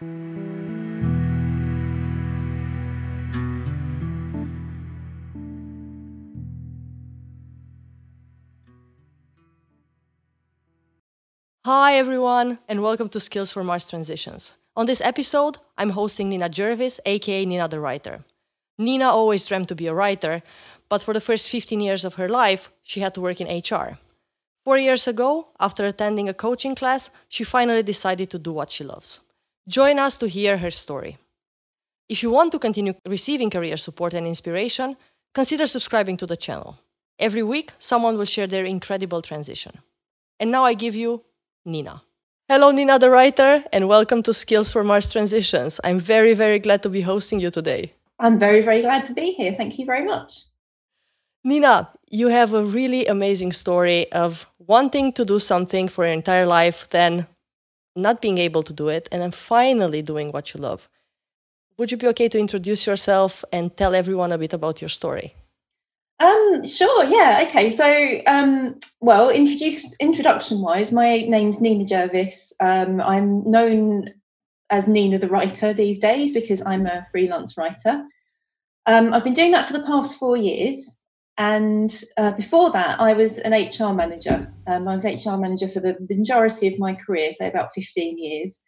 Hi, 0.00 0.06
everyone, 11.96 12.60
and 12.68 12.80
welcome 12.80 13.08
to 13.08 13.18
Skills 13.18 13.50
for 13.50 13.64
Mars 13.64 13.90
Transitions. 13.90 14.54
On 14.76 14.86
this 14.86 15.00
episode, 15.00 15.58
I'm 15.76 15.90
hosting 15.90 16.28
Nina 16.28 16.48
Jervis, 16.48 17.00
aka 17.04 17.44
Nina 17.44 17.66
the 17.66 17.80
Writer. 17.80 18.24
Nina 18.78 19.06
always 19.06 19.44
dreamt 19.48 19.66
to 19.66 19.74
be 19.74 19.88
a 19.88 19.94
writer, 19.94 20.44
but 20.88 21.02
for 21.02 21.12
the 21.12 21.20
first 21.20 21.50
15 21.50 21.80
years 21.80 22.04
of 22.04 22.14
her 22.14 22.28
life, 22.28 22.70
she 22.82 23.00
had 23.00 23.14
to 23.14 23.20
work 23.20 23.40
in 23.40 23.48
HR. 23.48 23.98
Four 24.62 24.78
years 24.78 25.08
ago, 25.08 25.48
after 25.58 25.84
attending 25.86 26.28
a 26.28 26.34
coaching 26.34 26.76
class, 26.76 27.10
she 27.28 27.42
finally 27.42 27.82
decided 27.82 28.30
to 28.30 28.38
do 28.38 28.52
what 28.52 28.70
she 28.70 28.84
loves. 28.84 29.22
Join 29.68 29.98
us 29.98 30.16
to 30.16 30.28
hear 30.28 30.56
her 30.56 30.70
story. 30.70 31.18
If 32.08 32.22
you 32.22 32.30
want 32.30 32.52
to 32.52 32.58
continue 32.58 32.94
receiving 33.04 33.50
career 33.50 33.76
support 33.76 34.14
and 34.14 34.26
inspiration, 34.26 34.96
consider 35.34 35.66
subscribing 35.66 36.16
to 36.16 36.26
the 36.26 36.38
channel. 36.38 36.78
Every 37.18 37.42
week, 37.42 37.72
someone 37.78 38.16
will 38.16 38.24
share 38.24 38.46
their 38.46 38.64
incredible 38.64 39.20
transition. 39.20 39.72
And 40.40 40.50
now 40.50 40.64
I 40.64 40.72
give 40.72 40.94
you 40.94 41.22
Nina. 41.66 42.00
Hello, 42.48 42.70
Nina 42.70 42.98
the 42.98 43.10
writer, 43.10 43.62
and 43.70 43.88
welcome 43.88 44.22
to 44.22 44.32
Skills 44.32 44.72
for 44.72 44.82
Mars 44.82 45.12
Transitions. 45.12 45.80
I'm 45.84 46.00
very, 46.00 46.32
very 46.32 46.60
glad 46.60 46.82
to 46.84 46.88
be 46.88 47.02
hosting 47.02 47.38
you 47.38 47.50
today. 47.50 47.92
I'm 48.18 48.38
very, 48.38 48.62
very 48.62 48.80
glad 48.80 49.04
to 49.04 49.12
be 49.12 49.32
here. 49.32 49.54
Thank 49.54 49.78
you 49.78 49.84
very 49.84 50.06
much. 50.06 50.44
Nina, 51.44 51.90
you 52.10 52.28
have 52.28 52.54
a 52.54 52.64
really 52.64 53.04
amazing 53.04 53.52
story 53.52 54.10
of 54.12 54.46
wanting 54.58 55.12
to 55.12 55.26
do 55.26 55.38
something 55.38 55.88
for 55.88 56.06
your 56.06 56.14
entire 56.14 56.46
life, 56.46 56.88
then 56.88 57.26
not 57.98 58.22
being 58.22 58.38
able 58.38 58.62
to 58.62 58.72
do 58.72 58.88
it, 58.88 59.08
and 59.12 59.20
then 59.22 59.30
finally 59.30 60.02
doing 60.02 60.32
what 60.32 60.54
you 60.54 60.60
love. 60.60 60.88
Would 61.76 61.92
you 61.92 61.96
be 61.96 62.08
okay 62.08 62.28
to 62.28 62.38
introduce 62.38 62.86
yourself 62.86 63.44
and 63.52 63.76
tell 63.76 63.94
everyone 63.94 64.32
a 64.32 64.38
bit 64.38 64.52
about 64.52 64.80
your 64.80 64.88
story? 64.88 65.34
Um, 66.20 66.66
sure, 66.66 67.04
yeah, 67.04 67.44
okay. 67.46 67.70
So, 67.70 68.20
um, 68.26 68.78
well, 69.00 69.30
introduce 69.30 69.94
introduction 70.00 70.60
wise, 70.60 70.90
my 70.90 71.18
name's 71.18 71.60
Nina 71.60 71.84
Jervis. 71.84 72.52
Um, 72.60 73.00
I'm 73.00 73.48
known 73.48 74.10
as 74.70 74.88
Nina 74.88 75.18
the 75.18 75.28
writer 75.28 75.72
these 75.72 75.98
days 75.98 76.32
because 76.32 76.64
I'm 76.66 76.86
a 76.86 77.06
freelance 77.12 77.56
writer. 77.56 78.04
Um, 78.86 79.14
I've 79.14 79.24
been 79.24 79.32
doing 79.32 79.52
that 79.52 79.66
for 79.66 79.74
the 79.74 79.86
past 79.86 80.18
four 80.18 80.36
years. 80.36 80.97
And 81.38 82.02
uh, 82.16 82.32
before 82.32 82.72
that, 82.72 83.00
I 83.00 83.12
was 83.12 83.38
an 83.38 83.52
HR 83.52 83.94
manager. 83.94 84.52
Um, 84.66 84.88
I 84.88 84.94
was 84.94 85.04
HR 85.04 85.36
manager 85.36 85.68
for 85.68 85.78
the 85.78 85.96
majority 86.10 86.66
of 86.66 86.80
my 86.80 86.94
career, 86.94 87.30
so 87.32 87.46
about 87.46 87.72
15 87.72 88.18
years. 88.18 88.60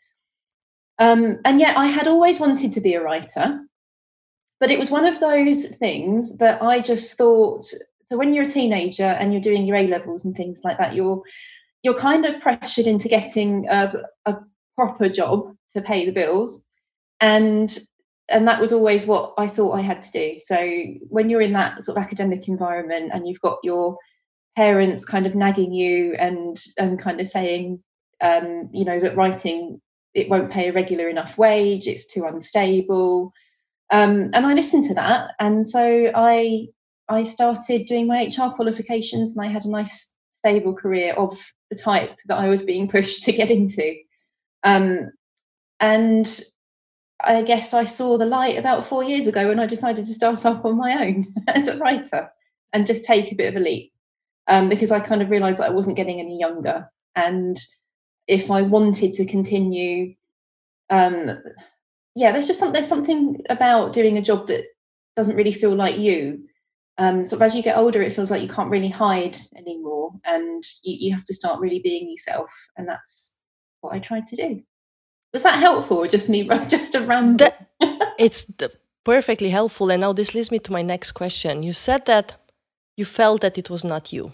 Um, 1.00 1.38
and 1.44 1.58
yet, 1.58 1.76
I 1.76 1.86
had 1.86 2.06
always 2.06 2.38
wanted 2.38 2.70
to 2.72 2.80
be 2.80 2.94
a 2.94 3.02
writer. 3.02 3.60
But 4.60 4.70
it 4.70 4.78
was 4.78 4.90
one 4.90 5.04
of 5.04 5.18
those 5.18 5.64
things 5.64 6.38
that 6.38 6.62
I 6.62 6.78
just 6.80 7.18
thought. 7.18 7.64
So 7.64 8.16
when 8.16 8.34
you're 8.34 8.44
a 8.44 8.48
teenager 8.48 9.02
and 9.02 9.32
you're 9.32 9.42
doing 9.42 9.66
your 9.66 9.76
A 9.76 9.88
levels 9.88 10.24
and 10.24 10.36
things 10.36 10.60
like 10.62 10.78
that, 10.78 10.94
you're 10.94 11.22
you're 11.82 11.94
kind 11.98 12.26
of 12.26 12.40
pressured 12.40 12.86
into 12.86 13.08
getting 13.08 13.66
a, 13.68 13.92
a 14.26 14.36
proper 14.76 15.08
job 15.08 15.56
to 15.74 15.80
pay 15.80 16.04
the 16.04 16.12
bills, 16.12 16.66
and 17.20 17.78
and 18.30 18.46
that 18.46 18.60
was 18.60 18.72
always 18.72 19.06
what 19.06 19.34
I 19.36 19.46
thought 19.48 19.72
I 19.72 19.82
had 19.82 20.02
to 20.02 20.12
do. 20.12 20.38
So 20.38 20.56
when 21.08 21.28
you're 21.28 21.40
in 21.40 21.52
that 21.52 21.82
sort 21.82 21.98
of 21.98 22.04
academic 22.04 22.48
environment 22.48 23.10
and 23.12 23.26
you've 23.26 23.40
got 23.40 23.58
your 23.62 23.98
parents 24.56 25.04
kind 25.04 25.26
of 25.26 25.34
nagging 25.34 25.72
you 25.72 26.14
and 26.18 26.56
and 26.78 26.98
kind 26.98 27.20
of 27.20 27.26
saying, 27.26 27.82
um, 28.20 28.68
you 28.72 28.84
know, 28.84 29.00
that 29.00 29.16
writing 29.16 29.80
it 30.14 30.28
won't 30.28 30.50
pay 30.50 30.68
a 30.68 30.72
regular 30.72 31.08
enough 31.08 31.38
wage, 31.38 31.86
it's 31.86 32.06
too 32.06 32.24
unstable. 32.24 33.32
Um, 33.92 34.30
and 34.32 34.46
I 34.46 34.54
listened 34.54 34.84
to 34.84 34.94
that, 34.94 35.34
and 35.40 35.66
so 35.66 36.12
I 36.14 36.68
I 37.08 37.24
started 37.24 37.86
doing 37.86 38.06
my 38.06 38.24
HR 38.24 38.50
qualifications, 38.50 39.36
and 39.36 39.44
I 39.44 39.50
had 39.50 39.64
a 39.64 39.70
nice 39.70 40.14
stable 40.32 40.74
career 40.74 41.14
of 41.14 41.36
the 41.70 41.76
type 41.76 42.16
that 42.26 42.38
I 42.38 42.48
was 42.48 42.62
being 42.62 42.88
pushed 42.96 43.24
to 43.24 43.32
get 43.32 43.50
into. 43.50 43.96
Um, 44.62 45.10
and 45.80 46.40
I 47.24 47.42
guess 47.42 47.74
I 47.74 47.84
saw 47.84 48.16
the 48.16 48.26
light 48.26 48.58
about 48.58 48.86
four 48.86 49.04
years 49.04 49.26
ago 49.26 49.48
when 49.48 49.60
I 49.60 49.66
decided 49.66 50.06
to 50.06 50.12
start 50.12 50.44
up 50.46 50.64
on 50.64 50.76
my 50.76 51.04
own 51.04 51.34
as 51.48 51.68
a 51.68 51.76
writer 51.76 52.30
and 52.72 52.86
just 52.86 53.04
take 53.04 53.30
a 53.30 53.34
bit 53.34 53.48
of 53.48 53.60
a 53.60 53.64
leap 53.64 53.92
um, 54.46 54.68
because 54.68 54.90
I 54.90 55.00
kind 55.00 55.22
of 55.22 55.30
realised 55.30 55.60
that 55.60 55.68
I 55.68 55.74
wasn't 55.74 55.96
getting 55.96 56.20
any 56.20 56.38
younger, 56.38 56.88
and 57.14 57.58
if 58.26 58.50
I 58.50 58.62
wanted 58.62 59.14
to 59.14 59.24
continue 59.24 60.14
um, 60.90 61.38
yeah, 62.16 62.32
there's 62.32 62.46
just 62.46 62.58
some, 62.58 62.72
there's 62.72 62.88
something 62.88 63.40
about 63.48 63.92
doing 63.92 64.18
a 64.18 64.22
job 64.22 64.48
that 64.48 64.64
doesn't 65.16 65.36
really 65.36 65.52
feel 65.52 65.74
like 65.74 65.96
you. 65.96 66.40
Um, 66.98 67.24
so 67.24 67.38
as 67.38 67.54
you 67.54 67.62
get 67.62 67.78
older, 67.78 68.02
it 68.02 68.12
feels 68.12 68.30
like 68.30 68.42
you 68.42 68.48
can't 68.48 68.70
really 68.70 68.90
hide 68.90 69.36
anymore, 69.56 70.12
and 70.24 70.62
you, 70.82 70.96
you 71.08 71.14
have 71.14 71.24
to 71.26 71.34
start 71.34 71.60
really 71.60 71.78
being 71.78 72.10
yourself, 72.10 72.52
and 72.76 72.88
that's 72.88 73.38
what 73.80 73.94
I 73.94 74.00
tried 74.00 74.26
to 74.28 74.36
do. 74.36 74.62
Was 75.32 75.42
that 75.44 75.60
helpful, 75.60 75.98
or 75.98 76.06
just 76.06 76.28
me, 76.28 76.48
just 76.68 76.94
a 76.94 77.00
ramble? 77.00 77.46
it's 78.18 78.50
perfectly 79.04 79.50
helpful, 79.50 79.90
and 79.90 80.00
now 80.00 80.12
this 80.12 80.34
leads 80.34 80.50
me 80.50 80.58
to 80.60 80.72
my 80.72 80.82
next 80.82 81.12
question. 81.12 81.62
You 81.62 81.72
said 81.72 82.06
that 82.06 82.36
you 82.96 83.04
felt 83.04 83.40
that 83.40 83.58
it 83.58 83.70
was 83.70 83.84
not 83.84 84.12
you. 84.12 84.32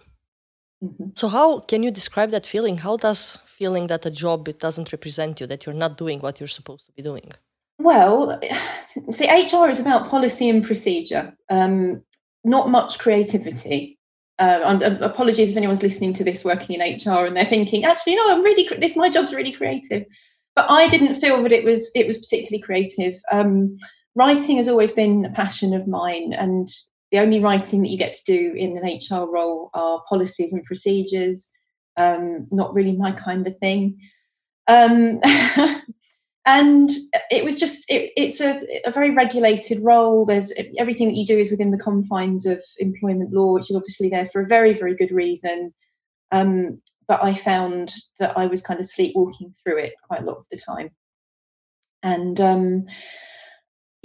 Mm-hmm. 0.83 1.11
So 1.15 1.29
how 1.29 1.61
can 1.61 1.83
you 1.83 1.91
describe 1.91 2.31
that 2.31 2.47
feeling? 2.47 2.79
How 2.79 2.97
does 2.97 3.39
feeling 3.47 3.87
that 3.87 4.05
a 4.07 4.11
job 4.11 4.49
it 4.49 4.59
doesn't 4.59 4.93
represent 4.93 5.41
you, 5.41 5.47
that 5.47 5.65
you're 5.65 5.75
not 5.75 5.97
doing 5.97 6.21
what 6.21 6.41
you're 6.41 6.47
supposed 6.47 6.87
to 6.87 6.93
be 6.93 7.03
doing? 7.03 7.33
Well, 7.79 8.41
see, 9.11 9.29
HR 9.29 9.69
is 9.69 9.81
about 9.81 10.09
policy 10.09 10.49
and 10.49 10.65
procedure, 10.65 11.35
um, 11.51 12.03
not 12.45 12.71
much 12.71 12.99
creativity. 12.99 13.99
Uh, 14.39 14.61
and, 14.67 14.83
uh, 14.83 14.99
apologies 15.01 15.51
if 15.51 15.57
anyone's 15.57 15.83
listening 15.83 16.13
to 16.13 16.23
this 16.23 16.45
working 16.45 16.79
in 16.79 16.97
HR 16.97 17.25
and 17.25 17.35
they're 17.35 17.47
thinking, 17.47 17.85
actually, 17.85 18.15
no, 18.17 18.31
I'm 18.31 18.43
really 18.43 18.69
this. 18.79 18.95
My 18.95 19.09
job's 19.09 19.33
really 19.33 19.53
creative, 19.53 20.05
but 20.57 20.71
I 20.71 20.89
didn't 20.89 21.15
feel 21.15 21.43
that 21.43 21.53
it 21.53 21.65
was 21.65 21.93
it 21.95 22.07
was 22.07 22.19
particularly 22.19 22.61
creative. 22.61 23.15
Um, 23.31 23.79
writing 24.15 24.57
has 24.57 24.69
always 24.69 24.91
been 24.91 25.27
a 25.27 25.31
passion 25.31 25.75
of 25.75 25.87
mine, 25.87 26.33
and 26.33 26.69
the 27.13 27.19
only 27.19 27.39
writing 27.39 27.83
that 27.83 27.91
you 27.91 27.99
get 27.99 28.15
to 28.15 28.25
do 28.25 28.55
in 28.57 28.77
an 28.77 28.99
HR 28.99 29.31
role 29.31 29.71
are 29.75 30.03
policies 30.09 30.53
and 30.53 30.65
procedures. 30.65 31.51
Um, 31.99 32.49
not 32.51 32.75
really 32.75 32.97
my 32.97 33.13
kind 33.13 33.47
of 33.47 33.57
thing. 33.59 33.99
Um, 34.67 35.21
and 36.47 36.91
it 37.31 37.45
was 37.45 37.61
just 37.61 37.89
it, 37.91 38.13
it's 38.17 38.41
a, 38.41 38.61
a, 38.85 38.91
very 38.91 39.11
regulated 39.11 39.79
role 39.83 40.25
there's 40.25 40.53
everything 40.79 41.09
that 41.09 41.17
you 41.17 41.27
do 41.27 41.39
is 41.39 41.51
within 41.51 41.71
the 41.71 41.79
confines 41.79 42.47
of 42.47 42.63
employment 42.79 43.33
law 43.33 43.53
which 43.53 43.71
is 43.71 43.77
obviously 43.77 44.09
there 44.09 44.27
for 44.27 44.41
a 44.41 44.47
very 44.47 44.73
very 44.75 44.95
good 44.95 45.11
reason 45.11 45.73
um, 46.33 46.81
but 47.09 47.23
i 47.23 47.33
found 47.35 47.93
that 48.19 48.37
i 48.37 48.47
was 48.47 48.63
kind 48.63 48.81
of 48.81 48.87
sleepwalking 48.87 49.53
through 49.63 49.79
it 49.79 49.95
quite 50.07 50.23
a 50.23 50.25
lot 50.25 50.37
of 50.37 50.49
the 50.51 50.57
time 50.57 50.91
and 52.03 52.41
um, 52.41 52.87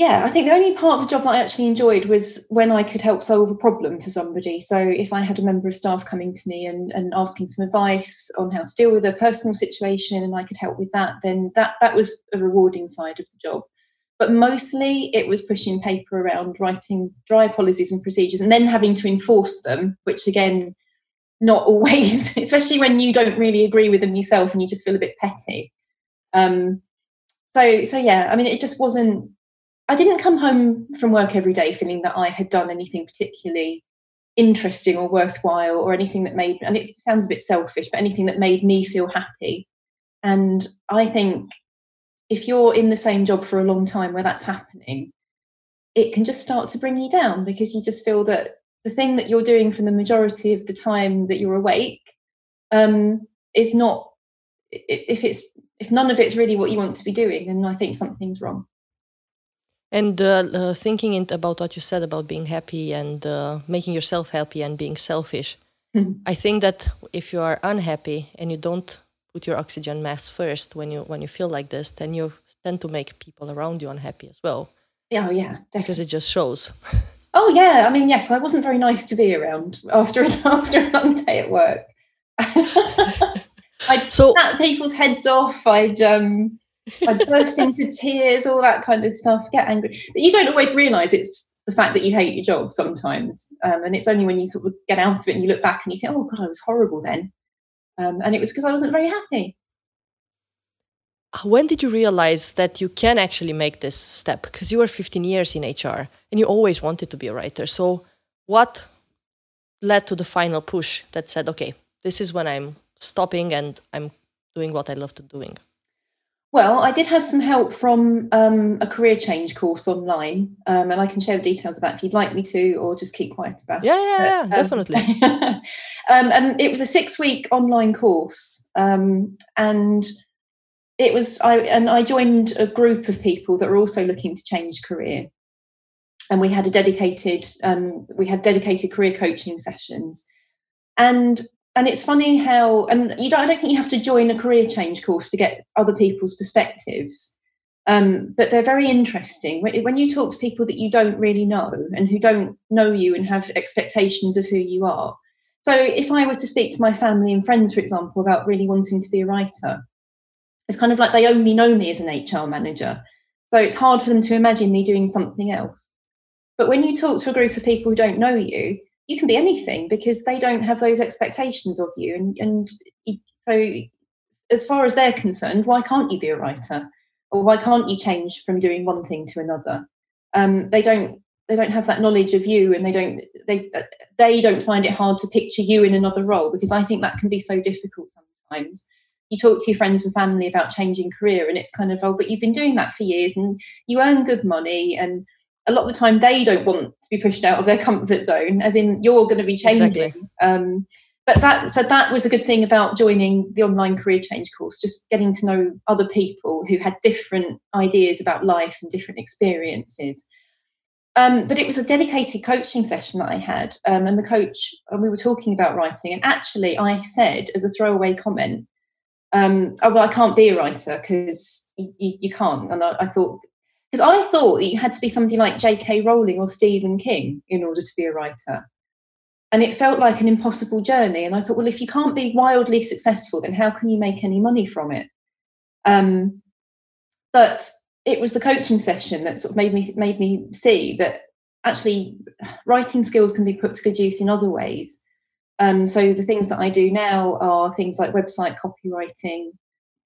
yeah, 0.01 0.25
I 0.25 0.29
think 0.29 0.47
the 0.47 0.53
only 0.55 0.73
part 0.73 0.95
of 0.95 1.01
the 1.01 1.11
job 1.11 1.23
that 1.23 1.29
I 1.35 1.39
actually 1.39 1.67
enjoyed 1.67 2.05
was 2.05 2.47
when 2.49 2.71
I 2.71 2.81
could 2.81 3.01
help 3.01 3.21
solve 3.21 3.51
a 3.51 3.55
problem 3.55 4.01
for 4.01 4.09
somebody. 4.09 4.59
So 4.59 4.75
if 4.75 5.13
I 5.13 5.21
had 5.21 5.37
a 5.37 5.43
member 5.43 5.67
of 5.67 5.75
staff 5.75 6.05
coming 6.05 6.33
to 6.33 6.41
me 6.47 6.65
and, 6.65 6.91
and 6.93 7.13
asking 7.15 7.49
some 7.49 7.67
advice 7.67 8.31
on 8.35 8.49
how 8.49 8.61
to 8.61 8.75
deal 8.75 8.91
with 8.91 9.05
a 9.05 9.13
personal 9.13 9.53
situation 9.53 10.23
and 10.23 10.35
I 10.35 10.43
could 10.43 10.57
help 10.57 10.79
with 10.79 10.91
that, 10.93 11.17
then 11.21 11.51
that 11.53 11.75
that 11.81 11.95
was 11.95 12.19
a 12.33 12.39
rewarding 12.39 12.87
side 12.87 13.19
of 13.19 13.27
the 13.29 13.37
job. 13.39 13.61
But 14.17 14.31
mostly 14.31 15.15
it 15.15 15.27
was 15.27 15.43
pushing 15.43 15.79
paper 15.79 16.19
around, 16.19 16.59
writing 16.59 17.13
dry 17.27 17.47
policies 17.47 17.91
and 17.91 18.01
procedures, 18.01 18.41
and 18.41 18.51
then 18.51 18.65
having 18.65 18.95
to 18.95 19.07
enforce 19.07 19.61
them, 19.61 19.97
which 20.05 20.25
again, 20.25 20.73
not 21.41 21.65
always, 21.65 22.35
especially 22.37 22.79
when 22.79 22.99
you 22.99 23.11
don't 23.11 23.37
really 23.37 23.65
agree 23.65 23.89
with 23.89 24.01
them 24.01 24.15
yourself 24.15 24.53
and 24.53 24.61
you 24.61 24.67
just 24.67 24.85
feel 24.85 24.95
a 24.95 24.99
bit 24.99 25.17
petty. 25.17 25.73
Um, 26.33 26.81
so 27.55 27.83
so 27.83 27.97
yeah, 27.97 28.29
I 28.31 28.35
mean, 28.35 28.47
it 28.47 28.61
just 28.61 28.79
wasn't 28.79 29.29
I 29.89 29.95
didn't 29.95 30.19
come 30.19 30.37
home 30.37 30.87
from 30.99 31.11
work 31.11 31.35
every 31.35 31.51
day 31.51 31.73
feeling 31.73 32.03
that 32.03 32.17
I 32.17 32.29
had 32.29 32.49
done 32.49 32.69
anything 32.69 33.05
particularly 33.05 33.83
interesting 34.37 34.95
or 34.95 35.09
worthwhile 35.09 35.77
or 35.77 35.93
anything 35.93 36.23
that 36.23 36.35
made 36.35 36.57
and 36.61 36.77
it 36.77 36.87
sounds 36.97 37.25
a 37.25 37.29
bit 37.29 37.41
selfish 37.41 37.89
but 37.91 37.99
anything 37.99 38.25
that 38.25 38.39
made 38.39 38.63
me 38.63 38.85
feel 38.85 39.07
happy 39.07 39.67
and 40.23 40.69
i 40.89 41.05
think 41.05 41.51
if 42.29 42.47
you're 42.47 42.73
in 42.73 42.89
the 42.89 42.95
same 42.95 43.25
job 43.25 43.43
for 43.43 43.59
a 43.59 43.65
long 43.65 43.85
time 43.85 44.13
where 44.13 44.23
that's 44.23 44.43
happening 44.43 45.11
it 45.95 46.13
can 46.13 46.23
just 46.23 46.41
start 46.41 46.69
to 46.69 46.77
bring 46.77 46.95
you 46.95 47.09
down 47.09 47.43
because 47.43 47.73
you 47.73 47.81
just 47.83 48.05
feel 48.05 48.23
that 48.23 48.60
the 48.83 48.89
thing 48.89 49.15
that 49.15 49.29
you're 49.29 49.43
doing 49.43 49.71
for 49.71 49.83
the 49.83 49.91
majority 49.91 50.53
of 50.53 50.65
the 50.65 50.73
time 50.73 51.27
that 51.27 51.39
you're 51.39 51.55
awake 51.55 52.15
um, 52.71 53.21
is 53.53 53.73
not 53.73 54.09
if 54.71 55.23
it's 55.23 55.43
if 55.79 55.91
none 55.91 56.09
of 56.09 56.19
it's 56.19 56.35
really 56.35 56.55
what 56.55 56.71
you 56.71 56.77
want 56.77 56.95
to 56.95 57.03
be 57.03 57.11
doing 57.11 57.47
then 57.47 57.65
i 57.65 57.75
think 57.75 57.93
something's 57.93 58.39
wrong 58.39 58.65
and 59.91 60.21
uh, 60.21 60.45
uh, 60.53 60.73
thinking 60.73 61.27
about 61.31 61.59
what 61.59 61.75
you 61.75 61.81
said 61.81 62.01
about 62.01 62.27
being 62.27 62.45
happy 62.45 62.93
and 62.93 63.25
uh, 63.27 63.59
making 63.67 63.93
yourself 63.93 64.29
happy 64.29 64.61
and 64.61 64.77
being 64.77 64.95
selfish, 64.95 65.57
mm-hmm. 65.95 66.13
I 66.25 66.33
think 66.33 66.61
that 66.61 66.87
if 67.11 67.33
you 67.33 67.41
are 67.41 67.59
unhappy 67.61 68.29
and 68.35 68.49
you 68.51 68.57
don't 68.57 68.97
put 69.33 69.47
your 69.47 69.57
oxygen 69.57 70.01
mask 70.01 70.33
first 70.33 70.75
when 70.75 70.91
you 70.91 71.01
when 71.03 71.21
you 71.21 71.27
feel 71.27 71.49
like 71.49 71.69
this, 71.69 71.91
then 71.91 72.13
you 72.13 72.31
tend 72.63 72.79
to 72.81 72.87
make 72.87 73.19
people 73.19 73.51
around 73.51 73.81
you 73.81 73.89
unhappy 73.89 74.29
as 74.29 74.39
well. 74.41 74.69
Yeah, 75.09 75.27
oh, 75.27 75.31
yeah, 75.31 75.43
definitely. 75.43 75.81
because 75.81 75.99
it 75.99 76.05
just 76.05 76.31
shows. 76.31 76.71
Oh 77.33 77.49
yeah, 77.49 77.85
I 77.87 77.91
mean 77.91 78.09
yes, 78.09 78.29
I 78.29 78.37
wasn't 78.37 78.63
very 78.63 78.77
nice 78.77 79.05
to 79.05 79.15
be 79.15 79.35
around 79.35 79.81
after 79.91 80.23
after 80.45 80.85
a 80.85 80.89
long 80.89 81.13
day 81.15 81.39
at 81.39 81.49
work. 81.49 81.81
I'd 83.89 84.11
so, 84.11 84.33
snap 84.33 84.57
people's 84.57 84.93
heads 84.93 85.25
off. 85.25 85.65
I'd 85.65 86.01
um, 86.01 86.59
I'd 87.07 87.25
burst 87.27 87.57
into 87.59 87.91
tears, 87.91 88.45
all 88.45 88.61
that 88.61 88.83
kind 88.83 89.05
of 89.05 89.13
stuff. 89.13 89.49
Get 89.51 89.67
angry, 89.67 89.89
but 90.13 90.21
you 90.21 90.31
don't 90.31 90.49
always 90.49 90.73
realise 90.73 91.13
it's 91.13 91.55
the 91.67 91.75
fact 91.75 91.93
that 91.93 92.03
you 92.03 92.13
hate 92.13 92.33
your 92.33 92.43
job 92.43 92.73
sometimes, 92.73 93.47
um, 93.63 93.83
and 93.83 93.95
it's 93.95 94.07
only 94.07 94.25
when 94.25 94.39
you 94.39 94.47
sort 94.47 94.65
of 94.65 94.73
get 94.87 94.99
out 94.99 95.19
of 95.19 95.27
it 95.27 95.35
and 95.35 95.43
you 95.43 95.49
look 95.49 95.61
back 95.61 95.83
and 95.85 95.93
you 95.93 95.99
think, 95.99 96.13
"Oh 96.13 96.23
God, 96.23 96.43
I 96.43 96.47
was 96.47 96.59
horrible 96.59 97.01
then," 97.01 97.31
um, 97.97 98.19
and 98.23 98.35
it 98.35 98.39
was 98.39 98.49
because 98.49 98.65
I 98.65 98.71
wasn't 98.71 98.91
very 98.91 99.07
happy. 99.07 99.55
When 101.43 101.67
did 101.67 101.81
you 101.81 101.89
realize 101.89 102.53
that 102.53 102.81
you 102.81 102.89
can 102.89 103.17
actually 103.17 103.53
make 103.53 103.79
this 103.79 103.95
step? 103.95 104.41
Because 104.43 104.71
you 104.71 104.79
were 104.79 104.87
15 104.87 105.23
years 105.23 105.55
in 105.55 105.63
HR 105.63 106.09
and 106.31 106.39
you 106.39 106.45
always 106.45 106.81
wanted 106.81 107.09
to 107.09 107.17
be 107.17 107.27
a 107.27 107.33
writer. 107.33 107.65
So, 107.65 108.05
what 108.47 108.85
led 109.81 110.07
to 110.07 110.15
the 110.15 110.25
final 110.25 110.61
push 110.61 111.03
that 111.13 111.29
said, 111.29 111.47
okay, 111.47 111.73
this 112.03 112.19
is 112.19 112.33
when 112.33 112.47
I'm 112.47 112.75
stopping 112.99 113.53
and 113.53 113.79
I'm 113.93 114.11
doing 114.55 114.73
what 114.73 114.89
I 114.89 114.93
love 114.93 115.15
to 115.15 115.23
doing? 115.23 115.57
Well, 116.53 116.79
I 116.79 116.91
did 116.91 117.07
have 117.07 117.23
some 117.23 117.39
help 117.39 117.73
from 117.73 118.27
um, 118.33 118.77
a 118.81 118.87
career 118.87 119.15
change 119.15 119.55
course 119.55 119.87
online, 119.87 120.57
um, 120.67 120.91
and 120.91 120.99
I 120.99 121.07
can 121.07 121.21
share 121.21 121.37
the 121.37 121.43
details 121.43 121.77
of 121.77 121.81
that 121.81 121.95
if 121.95 122.03
you'd 122.03 122.13
like 122.13 122.35
me 122.35 122.41
to, 122.41 122.73
or 122.73 122.93
just 122.93 123.15
keep 123.15 123.33
quiet 123.35 123.61
about 123.63 123.85
yeah, 123.85 123.93
it. 123.93 123.97
Yeah, 123.97 124.27
yeah, 124.27 124.41
um, 124.41 124.49
definitely. 124.49 125.21
Um, 126.09 126.31
and 126.31 126.59
it 126.59 126.71
was 126.71 126.81
a 126.81 126.85
six-week 126.85 127.47
online 127.51 127.93
course, 127.93 128.67
um, 128.75 129.37
and 129.55 130.03
it 131.01 131.13
was 131.13 131.39
I 131.41 131.59
and 131.59 131.89
I 131.89 132.03
joined 132.03 132.53
a 132.57 132.67
group 132.67 133.07
of 133.07 133.21
people 133.21 133.57
that 133.57 133.69
were 133.69 133.77
also 133.77 134.05
looking 134.05 134.35
to 134.35 134.43
change 134.43 134.81
career, 134.83 135.27
and 136.29 136.41
we 136.41 136.49
had 136.49 136.67
a 136.67 136.71
dedicated 136.71 137.45
um, 137.63 138.07
we 138.15 138.25
had 138.25 138.41
dedicated 138.41 138.91
career 138.91 139.13
coaching 139.13 139.57
sessions, 139.57 140.25
and 140.97 141.41
and 141.75 141.87
it's 141.87 142.03
funny 142.03 142.37
how 142.37 142.85
and 142.85 143.15
you 143.17 143.29
don't 143.29 143.41
I 143.41 143.45
don't 143.45 143.59
think 143.59 143.71
you 143.71 143.77
have 143.77 143.89
to 143.89 143.99
join 143.99 144.29
a 144.29 144.37
career 144.37 144.67
change 144.67 145.03
course 145.03 145.29
to 145.29 145.37
get 145.37 145.65
other 145.75 145.93
people's 145.93 146.35
perspectives. 146.35 147.37
Um, 147.87 148.35
but 148.37 148.51
they're 148.51 148.61
very 148.61 148.87
interesting. 148.87 149.63
When 149.63 149.97
you 149.97 150.13
talk 150.13 150.31
to 150.31 150.37
people 150.37 150.67
that 150.67 150.77
you 150.77 150.91
don't 150.91 151.17
really 151.17 151.45
know 151.45 151.73
and 151.95 152.07
who 152.07 152.19
don't 152.19 152.55
know 152.69 152.91
you 152.91 153.15
and 153.15 153.25
have 153.25 153.49
expectations 153.55 154.37
of 154.37 154.45
who 154.47 154.57
you 154.57 154.85
are. 154.85 155.17
So 155.63 155.73
if 155.73 156.11
i 156.11 156.25
were 156.25 156.33
to 156.33 156.47
speak 156.47 156.71
to 156.73 156.81
my 156.81 156.93
family 156.93 157.33
and 157.33 157.45
friends 157.45 157.73
for 157.73 157.79
example 157.79 158.21
about 158.21 158.47
really 158.47 158.67
wanting 158.67 159.01
to 159.01 159.09
be 159.09 159.21
a 159.21 159.25
writer 159.25 159.83
it's 160.71 160.79
kind 160.79 160.93
of 160.93 160.99
like 160.99 161.11
they 161.11 161.27
only 161.27 161.53
know 161.53 161.75
me 161.75 161.89
as 161.89 161.99
an 161.99 162.07
hr 162.07 162.47
manager. 162.47 163.03
So 163.53 163.59
it's 163.59 163.75
hard 163.75 164.01
for 164.01 164.09
them 164.09 164.21
to 164.21 164.35
imagine 164.35 164.71
me 164.71 164.85
doing 164.85 165.09
something 165.09 165.51
else. 165.51 165.93
But 166.57 166.69
when 166.69 166.81
you 166.81 166.95
talk 166.95 167.21
to 167.21 167.29
a 167.29 167.33
group 167.33 167.57
of 167.57 167.65
people 167.65 167.91
who 167.91 167.95
don't 167.95 168.17
know 168.17 168.33
you 168.33 168.79
you 169.07 169.19
can 169.19 169.27
be 169.27 169.35
anything 169.35 169.89
because 169.89 170.23
they 170.23 170.39
don't 170.39 170.63
have 170.63 170.79
those 170.79 171.01
expectations 171.01 171.77
of 171.77 171.89
you. 171.97 172.15
And 172.15 172.37
and 172.39 172.69
so 173.47 173.73
as 174.49 174.65
far 174.65 174.85
as 174.85 174.95
they're 174.95 175.11
concerned 175.11 175.65
why 175.65 175.81
can't 175.81 176.09
you 176.09 176.19
be 176.19 176.29
a 176.29 176.37
writer? 176.37 176.87
Or 177.31 177.43
why 177.43 177.57
can't 177.57 177.89
you 177.89 177.97
change 177.97 178.43
from 178.45 178.59
doing 178.59 178.85
one 178.85 179.03
thing 179.03 179.25
to 179.27 179.41
another? 179.41 179.85
Um, 180.33 180.69
they 180.69 180.81
don't 180.81 181.21
they 181.49 181.57
don't 181.57 181.71
have 181.71 181.87
that 181.87 181.99
knowledge 181.99 182.33
of 182.33 182.45
you 182.45 182.73
and 182.73 182.85
they 182.85 182.91
don't 182.91 183.21
they 183.45 183.69
they 184.17 184.39
don't 184.39 184.63
find 184.63 184.85
it 184.85 184.93
hard 184.93 185.17
to 185.17 185.27
picture 185.27 185.61
you 185.61 185.83
in 185.83 185.93
another 185.93 186.23
role 186.23 186.49
because 186.49 186.71
i 186.71 186.81
think 186.81 187.01
that 187.01 187.17
can 187.17 187.27
be 187.27 187.39
so 187.39 187.59
difficult 187.59 188.09
sometimes 188.09 188.87
you 189.31 189.37
talk 189.37 189.59
to 189.59 189.71
your 189.71 189.77
friends 189.77 190.03
and 190.03 190.13
family 190.13 190.45
about 190.45 190.69
changing 190.69 191.09
career 191.09 191.49
and 191.49 191.57
it's 191.57 191.71
kind 191.71 191.91
of 191.91 191.99
oh 192.03 192.13
but 192.13 192.29
you've 192.29 192.39
been 192.39 192.51
doing 192.51 192.75
that 192.75 192.93
for 192.93 193.03
years 193.03 193.33
and 193.35 193.59
you 193.87 193.99
earn 193.99 194.23
good 194.23 194.43
money 194.43 194.95
and 194.95 195.25
a 195.67 195.71
lot 195.71 195.83
of 195.83 195.87
the 195.87 195.97
time 195.97 196.19
they 196.19 196.43
don't 196.43 196.65
want 196.65 196.89
to 196.89 197.09
be 197.09 197.21
pushed 197.21 197.43
out 197.43 197.57
of 197.57 197.65
their 197.65 197.77
comfort 197.77 198.25
zone 198.25 198.61
as 198.61 198.75
in 198.75 199.01
you're 199.01 199.23
going 199.23 199.37
to 199.37 199.43
be 199.43 199.57
changing 199.57 199.87
exactly. 199.87 200.21
um, 200.41 200.85
but 201.25 201.39
that 201.41 201.71
so 201.71 201.81
that 201.81 202.11
was 202.11 202.25
a 202.25 202.29
good 202.29 202.45
thing 202.45 202.63
about 202.63 202.97
joining 202.97 203.49
the 203.55 203.63
online 203.63 203.97
career 203.97 204.19
change 204.21 204.49
course 204.57 204.79
just 204.79 205.09
getting 205.09 205.33
to 205.33 205.45
know 205.45 205.71
other 205.87 206.07
people 206.07 206.63
who 206.67 206.77
had 206.77 206.95
different 207.01 207.59
ideas 207.73 208.19
about 208.19 208.45
life 208.45 208.77
and 208.81 208.91
different 208.91 209.19
experiences 209.19 210.27
um, 211.17 211.45
but 211.47 211.59
it 211.59 211.67
was 211.67 211.77
a 211.77 211.83
dedicated 211.83 212.43
coaching 212.43 212.85
session 212.85 213.19
that 213.19 213.29
I 213.29 213.37
had, 213.37 213.75
um, 213.85 214.07
and 214.07 214.17
the 214.17 214.23
coach 214.23 214.73
and 214.89 215.01
we 215.01 215.09
were 215.09 215.17
talking 215.17 215.53
about 215.53 215.75
writing. 215.75 216.13
And 216.13 216.23
actually, 216.23 216.77
I 216.77 217.01
said 217.01 217.49
as 217.53 217.65
a 217.65 217.69
throwaway 217.69 218.13
comment, 218.13 218.65
um, 219.33 219.75
"Oh 219.83 219.93
well, 219.93 220.07
I 220.07 220.13
can't 220.13 220.35
be 220.35 220.49
a 220.49 220.57
writer 220.57 220.97
because 220.97 221.73
you, 221.77 221.93
you, 221.97 222.29
can't." 222.29 222.71
And 222.71 222.83
I, 222.83 222.95
I 222.99 223.07
thought 223.07 223.39
because 223.91 224.01
I 224.01 224.21
thought 224.29 224.57
that 224.57 224.65
you 224.65 224.79
had 224.79 224.93
to 224.93 225.01
be 225.01 225.09
somebody 225.09 225.37
like 225.37 225.57
J.K. 225.57 226.01
Rowling 226.01 226.39
or 226.39 226.47
Stephen 226.47 226.97
King 226.97 227.43
in 227.49 227.63
order 227.63 227.81
to 227.81 227.91
be 227.97 228.05
a 228.05 228.13
writer. 228.13 228.69
And 229.51 229.61
it 229.61 229.75
felt 229.75 229.99
like 229.99 230.21
an 230.21 230.29
impossible 230.29 230.79
journey. 230.79 231.25
And 231.25 231.35
I 231.35 231.41
thought, 231.41 231.57
well, 231.57 231.67
if 231.67 231.81
you 231.81 231.87
can't 231.87 232.15
be 232.15 232.31
wildly 232.33 232.81
successful, 232.83 233.41
then 233.41 233.53
how 233.53 233.69
can 233.69 233.89
you 233.89 233.99
make 233.99 234.23
any 234.23 234.39
money 234.39 234.65
from 234.65 234.93
it? 234.93 235.07
Um, 235.83 236.41
but 237.33 237.69
it 238.05 238.21
was 238.21 238.31
the 238.31 238.39
coaching 238.39 238.79
session 238.79 239.25
that 239.25 239.39
sort 239.39 239.51
of 239.51 239.55
made 239.57 239.73
me 239.73 239.93
made 239.95 240.19
me 240.19 240.47
see 240.51 240.95
that 240.97 241.21
actually 241.63 242.15
writing 242.65 243.03
skills 243.03 243.33
can 243.33 243.45
be 243.45 243.53
put 243.53 243.73
to 243.75 243.83
good 243.83 243.97
use 243.97 244.21
in 244.21 244.29
other 244.29 244.49
ways. 244.49 245.03
Um, 245.61 245.85
so 245.85 246.11
the 246.11 246.23
things 246.23 246.49
that 246.49 246.57
I 246.57 246.71
do 246.71 246.89
now 246.91 247.37
are 247.37 247.71
things 247.73 247.99
like 247.99 248.13
website 248.13 248.57
copywriting, 248.57 249.51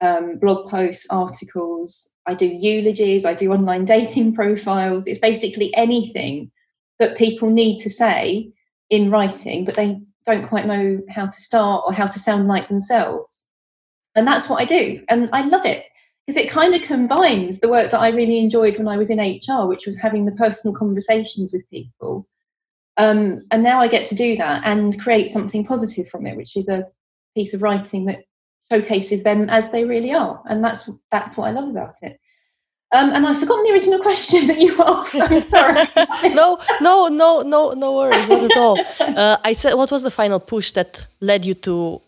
um, 0.02 0.38
blog 0.38 0.70
posts, 0.70 1.08
articles. 1.10 2.12
I 2.28 2.34
do 2.34 2.46
eulogies. 2.46 3.24
I 3.24 3.34
do 3.34 3.54
online 3.54 3.86
dating 3.96 4.36
profiles. 4.36 5.08
It's 5.08 5.18
basically 5.18 5.74
anything 5.74 6.52
that 7.00 7.18
people 7.18 7.50
need 7.50 7.80
to 7.80 7.90
say 7.90 8.52
in 8.90 9.10
writing, 9.10 9.64
but 9.64 9.78
they 9.78 9.98
don't 10.26 10.46
quite 10.46 10.68
know 10.68 11.02
how 11.10 11.26
to 11.26 11.40
start 11.40 11.84
or 11.88 11.94
how 11.94 12.06
to 12.06 12.20
sound 12.20 12.50
like 12.50 12.68
themselves. 12.68 13.46
And 14.14 14.28
that's 14.28 14.50
what 14.50 14.62
I 14.62 14.66
do. 14.66 15.06
And 15.08 15.30
I 15.32 15.42
love 15.42 15.66
it 15.66 15.86
because 16.28 16.38
it 16.38 16.50
kind 16.50 16.76
of 16.76 16.82
combines 16.82 17.62
the 17.62 17.70
work 17.70 17.92
that 17.92 18.02
I 18.02 18.10
really 18.10 18.40
enjoyed 18.40 18.78
when 18.78 18.90
I 18.90 18.98
was 18.98 19.10
in 19.10 19.20
HR, 19.20 19.68
which 19.68 19.86
was 19.86 20.02
having 20.02 20.26
the 20.26 20.34
personal 20.34 20.76
conversations 20.76 21.54
with 21.54 21.70
people. 21.70 22.28
Um, 22.98 23.46
and 23.52 23.64
now 23.64 23.82
I 23.82 23.88
get 23.88 24.06
to 24.08 24.16
do 24.16 24.38
that 24.38 24.62
and 24.64 25.00
create 25.00 25.28
something 25.28 25.66
positive 25.66 26.08
from 26.08 26.26
it, 26.26 26.38
which 26.38 26.56
is 26.56 26.70
a 26.70 26.88
piece 27.36 27.54
of 27.54 27.62
writing 27.62 28.06
that 28.06 28.24
showcases 28.72 29.24
them 29.24 29.50
as 29.50 29.72
they 29.72 29.86
really 29.86 30.14
are, 30.14 30.42
and 30.50 30.64
that's 30.64 30.90
that's 31.12 31.38
what 31.38 31.48
I 31.48 31.52
love 31.52 31.70
about 31.70 31.96
it. 32.02 32.20
Um, 32.92 33.12
and 33.12 33.28
I've 33.28 33.40
forgotten 33.40 33.66
the 33.66 33.74
original 33.74 34.00
question 34.10 34.48
that 34.48 34.60
you 34.60 34.82
asked. 34.82 35.20
I'm 35.20 35.42
sorry. 35.42 35.84
no, 36.34 36.60
no, 36.82 37.08
no, 37.08 37.42
no, 37.42 37.72
no 37.72 37.98
worries, 37.98 38.30
not 38.30 38.44
at 38.44 38.58
all. 38.58 38.78
Uh, 39.16 39.38
I 39.44 39.54
said, 39.54 39.74
what 39.76 39.92
was 39.92 40.04
the 40.04 40.12
final 40.12 40.40
push 40.40 40.72
that 40.72 41.08
led 41.22 41.46
you 41.46 41.54
to 41.54 42.02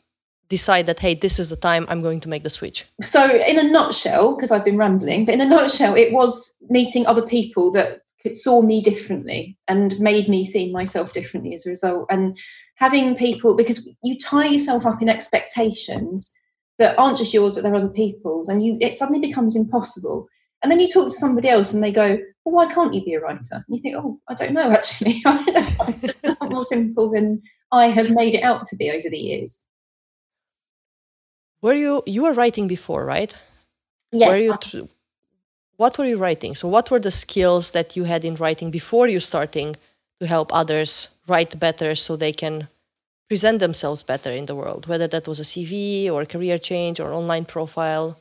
decide 0.50 0.86
that 0.86 1.00
hey, 1.00 1.14
this 1.14 1.40
is 1.40 1.50
the 1.50 1.56
time 1.56 1.86
I'm 1.90 2.02
going 2.02 2.20
to 2.22 2.30
make 2.30 2.44
the 2.44 2.50
switch? 2.50 2.86
So, 3.02 3.30
in 3.30 3.60
a 3.60 3.64
nutshell, 3.64 4.36
because 4.36 4.52
I've 4.52 4.66
been 4.66 4.78
rambling, 4.78 5.26
but 5.26 5.34
in 5.34 5.42
a 5.42 5.46
nutshell, 5.46 5.96
it 5.96 6.12
was 6.12 6.56
meeting 6.70 7.06
other 7.06 7.22
people 7.22 7.72
that 7.72 8.02
saw 8.32 8.62
me 8.62 8.82
differently 8.82 9.58
and 9.68 9.98
made 10.00 10.28
me 10.28 10.44
see 10.44 10.72
myself 10.72 11.14
differently 11.14 11.54
as 11.54 11.66
a 11.66 11.70
result, 11.70 12.08
and 12.10 12.38
having 12.76 13.16
people 13.16 13.56
because 13.56 13.88
you 14.04 14.18
tie 14.18 14.48
yourself 14.48 14.86
up 14.86 15.02
in 15.02 15.10
expectations 15.10 16.32
that 16.78 16.98
aren't 17.00 17.18
just 17.18 17.34
yours 17.34 17.56
but 17.56 17.64
they're 17.64 17.74
other 17.74 17.90
people's 17.90 18.50
and 18.50 18.64
you 18.64 18.78
it 18.82 18.94
suddenly 18.94 19.20
becomes 19.20 19.56
impossible. 19.56 20.28
And 20.64 20.72
then 20.72 20.80
you 20.80 20.88
talk 20.88 21.10
to 21.10 21.16
somebody 21.16 21.50
else 21.50 21.74
and 21.74 21.84
they 21.84 21.92
go 21.92 22.18
well 22.46 22.56
why 22.56 22.74
can't 22.74 22.94
you 22.94 23.04
be 23.04 23.14
a 23.14 23.20
writer? 23.20 23.42
And 23.52 23.66
you 23.70 23.82
think 23.82 23.96
oh 23.98 24.20
i 24.28 24.34
don't 24.34 24.54
know 24.54 24.72
actually. 24.72 25.22
It's 25.26 26.14
a 26.24 26.36
lot 26.40 26.52
more 26.52 26.66
simple 26.66 27.12
than 27.12 27.42
i 27.72 27.88
have 27.88 28.12
made 28.12 28.36
it 28.36 28.44
out 28.44 28.66
to 28.66 28.76
be 28.76 28.92
over 28.92 29.10
the 29.10 29.18
years 29.18 29.64
were 31.62 31.74
you 31.74 32.04
you 32.06 32.24
were 32.24 32.34
writing 32.34 32.68
before 32.68 33.06
right 33.06 33.36
yeah 34.12 34.28
were 34.28 34.38
you 34.38 34.90
what 35.78 35.98
were 35.98 36.06
you 36.06 36.18
writing 36.18 36.56
so 36.56 36.68
what 36.68 36.90
were 36.92 37.00
the 37.00 37.12
skills 37.12 37.72
that 37.72 37.96
you 37.96 38.06
had 38.06 38.24
in 38.26 38.36
writing 38.36 38.72
before 38.72 39.08
you 39.08 39.20
starting 39.20 39.76
to 40.20 40.28
help 40.28 40.54
others 40.54 41.10
write 41.28 41.60
better 41.60 41.94
so 41.96 42.16
they 42.16 42.34
can 42.34 42.68
present 43.28 43.60
themselves 43.60 44.04
better 44.04 44.32
in 44.32 44.46
the 44.46 44.56
world, 44.56 44.88
whether 44.88 45.08
that 45.08 45.28
was 45.28 45.40
a 45.40 45.44
CV 45.44 46.10
or 46.10 46.22
a 46.22 46.26
career 46.26 46.58
change 46.58 47.00
or 47.00 47.14
online 47.14 47.46
profile? 47.46 48.20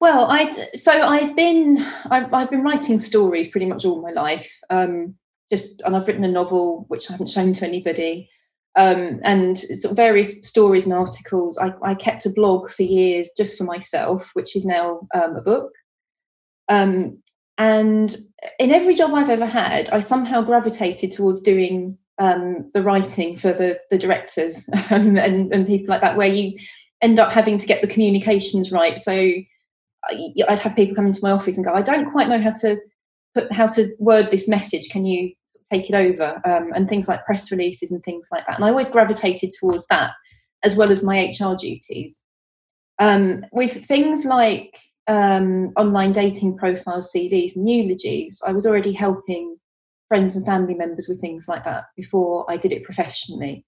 Well, 0.00 0.26
I 0.30 0.52
so 0.74 0.92
I'd 0.92 1.34
been 1.34 1.78
I've, 2.10 2.32
I've, 2.32 2.50
been 2.50 2.62
writing 2.62 2.98
stories 2.98 3.48
pretty 3.48 3.66
much 3.66 3.84
all 3.84 4.02
my 4.02 4.10
life. 4.10 4.60
Um, 4.68 5.14
just 5.50 5.80
and 5.82 5.96
I've 5.96 6.06
written 6.06 6.24
a 6.24 6.28
novel 6.28 6.84
which 6.88 7.08
I 7.08 7.14
haven't 7.14 7.30
shown 7.30 7.52
to 7.54 7.66
anybody, 7.66 8.28
um, 8.76 9.20
and 9.24 9.58
sort 9.58 9.92
of 9.92 9.96
various 9.96 10.46
stories 10.46 10.84
and 10.84 10.92
articles. 10.92 11.58
I, 11.58 11.72
I, 11.82 11.94
kept 11.94 12.26
a 12.26 12.30
blog 12.30 12.70
for 12.70 12.82
years 12.82 13.32
just 13.36 13.56
for 13.56 13.64
myself, 13.64 14.30
which 14.34 14.54
is 14.54 14.66
now 14.66 15.08
um, 15.14 15.34
a 15.34 15.40
book. 15.40 15.72
Um, 16.68 17.18
and 17.56 18.14
in 18.58 18.70
every 18.70 18.94
job 18.94 19.14
I've 19.14 19.30
ever 19.30 19.46
had, 19.46 19.88
I 19.88 20.00
somehow 20.00 20.42
gravitated 20.42 21.10
towards 21.10 21.40
doing 21.40 21.96
um, 22.18 22.70
the 22.74 22.82
writing 22.82 23.34
for 23.36 23.52
the 23.52 23.78
the 23.90 23.98
directors 23.98 24.68
and, 24.90 25.18
and 25.18 25.66
people 25.66 25.88
like 25.88 26.02
that, 26.02 26.16
where 26.16 26.32
you 26.32 26.58
end 27.00 27.18
up 27.18 27.32
having 27.32 27.56
to 27.56 27.66
get 27.66 27.80
the 27.80 27.88
communications 27.88 28.70
right. 28.72 28.98
So 28.98 29.12
I'd 30.10 30.60
have 30.60 30.76
people 30.76 30.94
come 30.94 31.06
into 31.06 31.20
my 31.22 31.30
office 31.30 31.56
and 31.56 31.64
go, 31.64 31.72
I 31.72 31.82
don't 31.82 32.10
quite 32.10 32.28
know 32.28 32.40
how 32.40 32.52
to 32.60 32.76
put 33.34 33.50
how 33.52 33.68
to 33.68 33.94
word 33.98 34.30
this 34.30 34.48
message. 34.48 34.90
Can 34.90 35.06
you 35.06 35.32
take 35.70 35.90
it 35.90 35.94
over? 35.94 36.40
Um, 36.44 36.70
and 36.74 36.88
things 36.88 37.08
like 37.08 37.24
press 37.24 37.50
releases 37.50 37.90
and 37.90 38.02
things 38.02 38.28
like 38.30 38.46
that. 38.46 38.56
And 38.56 38.64
I 38.64 38.70
always 38.70 38.88
gravitated 38.88 39.50
towards 39.58 39.86
that 39.88 40.12
as 40.64 40.76
well 40.76 40.90
as 40.90 41.02
my 41.02 41.30
HR 41.40 41.54
duties. 41.54 42.22
Um, 42.98 43.44
with 43.52 43.84
things 43.84 44.24
like 44.24 44.78
um, 45.06 45.72
online 45.76 46.12
dating 46.12 46.56
profiles, 46.56 47.12
CVs, 47.12 47.56
and 47.56 47.68
eulogies, 47.68 48.42
I 48.46 48.52
was 48.52 48.66
already 48.66 48.92
helping 48.92 49.58
friends 50.08 50.36
and 50.36 50.46
family 50.46 50.74
members 50.74 51.06
with 51.08 51.20
things 51.20 51.46
like 51.48 51.64
that 51.64 51.84
before 51.96 52.50
I 52.50 52.56
did 52.56 52.72
it 52.72 52.84
professionally. 52.84 53.64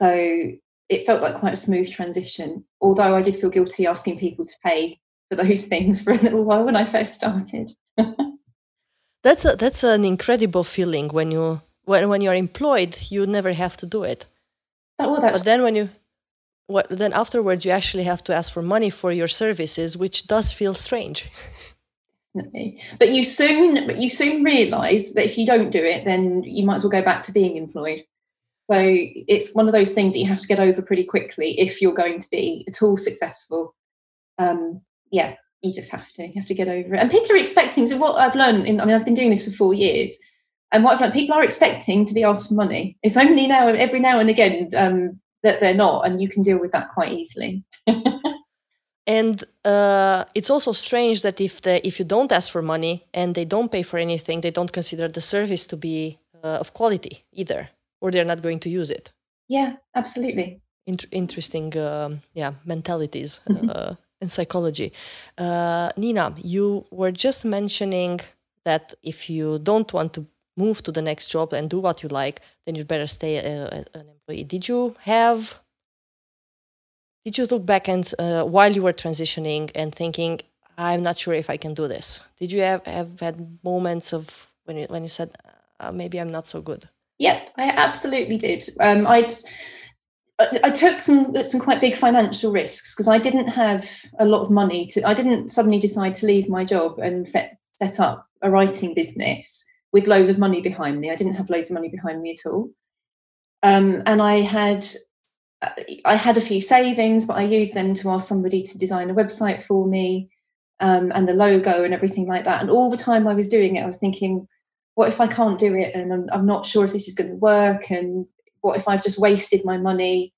So 0.00 0.52
it 0.88 1.06
felt 1.06 1.22
like 1.22 1.38
quite 1.38 1.52
a 1.52 1.56
smooth 1.56 1.90
transition, 1.90 2.64
although 2.80 3.14
I 3.14 3.22
did 3.22 3.36
feel 3.36 3.50
guilty 3.50 3.86
asking 3.86 4.18
people 4.18 4.44
to 4.44 4.54
pay 4.64 4.98
for 5.28 5.36
those 5.36 5.64
things 5.68 6.00
for 6.00 6.12
a 6.12 6.18
little 6.18 6.44
while 6.44 6.64
when 6.64 6.76
I 6.76 6.84
first 6.84 7.14
started. 7.14 7.70
that's 9.22 9.44
a, 9.44 9.56
that's 9.56 9.84
an 9.84 10.04
incredible 10.04 10.64
feeling 10.64 11.08
when 11.08 11.30
you 11.30 11.60
when 11.84 12.08
when 12.08 12.20
you're 12.20 12.34
employed, 12.34 12.98
you 13.08 13.26
never 13.26 13.52
have 13.52 13.76
to 13.78 13.86
do 13.86 14.02
it. 14.02 14.26
Oh, 14.98 15.12
well, 15.12 15.20
that's 15.20 15.40
but 15.40 15.44
then 15.44 15.62
when 15.62 15.76
you 15.76 15.88
what 16.66 16.88
then 16.88 17.12
afterwards 17.12 17.64
you 17.64 17.70
actually 17.70 18.04
have 18.04 18.22
to 18.24 18.34
ask 18.34 18.52
for 18.52 18.62
money 18.62 18.90
for 18.90 19.12
your 19.12 19.28
services, 19.28 19.96
which 19.96 20.26
does 20.26 20.52
feel 20.52 20.74
strange. 20.74 21.30
But 23.00 23.08
you 23.08 23.24
soon 23.24 23.88
but 23.88 23.96
you 23.96 24.08
soon 24.08 24.44
realise 24.44 25.14
that 25.14 25.24
if 25.24 25.36
you 25.36 25.44
don't 25.44 25.70
do 25.70 25.82
it, 25.82 26.04
then 26.04 26.44
you 26.44 26.64
might 26.64 26.76
as 26.76 26.84
well 26.84 26.90
go 26.90 27.02
back 27.02 27.22
to 27.22 27.32
being 27.32 27.56
employed. 27.56 28.04
So 28.70 28.78
it's 28.80 29.52
one 29.52 29.66
of 29.66 29.72
those 29.72 29.90
things 29.90 30.14
that 30.14 30.20
you 30.20 30.26
have 30.26 30.40
to 30.40 30.46
get 30.46 30.60
over 30.60 30.80
pretty 30.80 31.02
quickly 31.02 31.58
if 31.58 31.82
you're 31.82 31.92
going 31.92 32.20
to 32.20 32.30
be 32.30 32.64
at 32.68 32.82
all 32.82 32.96
successful. 32.96 33.74
Um, 34.38 34.82
yeah, 35.10 35.34
you 35.62 35.72
just 35.72 35.90
have 35.92 36.12
to. 36.14 36.26
You 36.26 36.32
have 36.36 36.46
to 36.46 36.54
get 36.54 36.68
over 36.68 36.94
it. 36.94 37.00
And 37.00 37.10
people 37.10 37.32
are 37.32 37.38
expecting. 37.38 37.86
So 37.86 37.96
what 37.96 38.20
I've 38.20 38.34
learned, 38.34 38.66
in, 38.66 38.80
I 38.80 38.84
mean, 38.84 38.96
I've 38.96 39.04
been 39.04 39.14
doing 39.14 39.30
this 39.30 39.44
for 39.44 39.50
four 39.50 39.74
years, 39.74 40.18
and 40.72 40.84
what 40.84 40.94
I've 40.94 41.00
learned, 41.00 41.14
people 41.14 41.34
are 41.34 41.44
expecting 41.44 42.04
to 42.04 42.14
be 42.14 42.24
asked 42.24 42.48
for 42.48 42.54
money. 42.54 42.96
It's 43.02 43.16
only 43.16 43.46
now, 43.46 43.68
every 43.68 44.00
now 44.00 44.18
and 44.18 44.30
again, 44.30 44.70
um, 44.76 45.20
that 45.42 45.60
they're 45.60 45.74
not, 45.74 46.06
and 46.06 46.20
you 46.20 46.28
can 46.28 46.42
deal 46.42 46.58
with 46.58 46.72
that 46.72 46.90
quite 46.90 47.12
easily. 47.12 47.64
and 49.06 49.44
uh, 49.64 50.24
it's 50.34 50.50
also 50.50 50.72
strange 50.72 51.22
that 51.22 51.40
if 51.40 51.60
the 51.62 51.86
if 51.86 51.98
you 51.98 52.04
don't 52.04 52.32
ask 52.32 52.50
for 52.50 52.62
money 52.62 53.06
and 53.14 53.34
they 53.34 53.44
don't 53.44 53.72
pay 53.72 53.82
for 53.82 53.98
anything, 53.98 54.40
they 54.40 54.50
don't 54.50 54.72
consider 54.72 55.08
the 55.08 55.20
service 55.20 55.66
to 55.66 55.76
be 55.76 56.18
uh, 56.44 56.58
of 56.60 56.72
quality 56.72 57.24
either 57.32 57.68
or 58.00 58.10
they're 58.10 58.24
not 58.24 58.42
going 58.42 58.58
to 58.60 58.70
use 58.70 58.90
it. 58.90 59.12
Yeah, 59.48 59.74
absolutely. 59.94 60.60
Int- 60.86 61.06
interesting, 61.10 61.76
um, 61.76 62.20
yeah, 62.34 62.52
mentalities 62.64 63.40
mm-hmm. 63.48 63.68
uh, 63.70 63.94
and 64.20 64.30
psychology. 64.30 64.92
Uh, 65.38 65.90
Nina, 65.96 66.34
you 66.38 66.84
were 66.90 67.12
just 67.12 67.44
mentioning 67.44 68.20
that 68.64 68.94
if 69.02 69.30
you 69.30 69.58
don't 69.58 69.92
want 69.92 70.12
to 70.14 70.26
move 70.56 70.82
to 70.82 70.92
the 70.92 71.02
next 71.02 71.28
job 71.28 71.52
and 71.52 71.70
do 71.70 71.78
what 71.78 72.02
you 72.02 72.08
like, 72.08 72.40
then 72.66 72.74
you'd 72.74 72.88
better 72.88 73.06
stay 73.06 73.38
uh, 73.38 73.82
an 73.94 74.06
employee. 74.08 74.44
Did 74.44 74.68
you 74.68 74.96
have? 75.02 75.58
Did 77.24 77.38
you 77.38 77.46
look 77.46 77.66
back 77.66 77.88
and 77.88 78.12
uh, 78.18 78.44
while 78.44 78.72
you 78.72 78.82
were 78.82 78.94
transitioning 78.94 79.70
and 79.74 79.94
thinking, 79.94 80.40
I'm 80.78 81.02
not 81.02 81.18
sure 81.18 81.34
if 81.34 81.50
I 81.50 81.58
can 81.58 81.74
do 81.74 81.86
this? 81.86 82.20
Did 82.38 82.50
you 82.52 82.62
have, 82.62 82.84
have 82.86 83.20
had 83.20 83.58
moments 83.62 84.14
of 84.14 84.48
when 84.64 84.76
you 84.78 84.86
when 84.88 85.02
you 85.02 85.08
said, 85.08 85.36
uh, 85.78 85.92
maybe 85.92 86.18
I'm 86.18 86.28
not 86.28 86.46
so 86.46 86.60
good? 86.62 86.88
Yep, 87.18 87.52
I 87.58 87.68
absolutely 87.68 88.38
did. 88.38 88.68
Um, 88.80 89.06
I'd 89.06 89.34
I 90.62 90.70
took 90.70 91.00
some 91.00 91.34
some 91.44 91.60
quite 91.60 91.80
big 91.80 91.94
financial 91.94 92.52
risks 92.52 92.94
because 92.94 93.08
I 93.08 93.18
didn't 93.18 93.48
have 93.48 93.88
a 94.18 94.24
lot 94.24 94.42
of 94.42 94.50
money 94.50 94.86
to. 94.86 95.06
I 95.06 95.14
didn't 95.14 95.50
suddenly 95.50 95.78
decide 95.78 96.14
to 96.14 96.26
leave 96.26 96.48
my 96.48 96.64
job 96.64 96.98
and 96.98 97.28
set 97.28 97.58
set 97.62 98.00
up 98.00 98.26
a 98.42 98.50
writing 98.50 98.94
business 98.94 99.66
with 99.92 100.06
loads 100.06 100.28
of 100.28 100.38
money 100.38 100.60
behind 100.60 101.00
me. 101.00 101.10
I 101.10 101.16
didn't 101.16 101.34
have 101.34 101.50
loads 101.50 101.70
of 101.70 101.74
money 101.74 101.88
behind 101.88 102.22
me 102.22 102.32
at 102.32 102.48
all, 102.50 102.70
um, 103.62 104.02
and 104.06 104.22
I 104.22 104.40
had 104.40 104.86
I 106.04 106.14
had 106.14 106.36
a 106.36 106.42
few 106.42 106.60
savings, 106.60 107.24
but 107.24 107.36
I 107.36 107.42
used 107.42 107.74
them 107.74 107.92
to 107.94 108.10
ask 108.10 108.26
somebody 108.26 108.62
to 108.62 108.78
design 108.78 109.10
a 109.10 109.14
website 109.14 109.60
for 109.60 109.86
me 109.86 110.30
um, 110.80 111.12
and 111.14 111.28
a 111.28 111.34
logo 111.34 111.84
and 111.84 111.92
everything 111.92 112.26
like 112.26 112.44
that. 112.44 112.62
And 112.62 112.70
all 112.70 112.90
the 112.90 112.96
time 112.96 113.28
I 113.28 113.34
was 113.34 113.48
doing 113.48 113.76
it, 113.76 113.82
I 113.82 113.86
was 113.86 113.98
thinking, 113.98 114.48
what 114.94 115.08
if 115.08 115.20
I 115.20 115.26
can't 115.26 115.58
do 115.58 115.74
it 115.74 115.94
and 115.94 116.12
I'm, 116.12 116.26
I'm 116.32 116.46
not 116.46 116.64
sure 116.64 116.84
if 116.84 116.92
this 116.92 117.08
is 117.08 117.14
going 117.14 117.30
to 117.30 117.36
work 117.36 117.90
and 117.90 118.26
what 118.60 118.76
if 118.76 118.88
I've 118.88 119.02
just 119.02 119.18
wasted 119.18 119.64
my 119.64 119.76
money? 119.76 120.32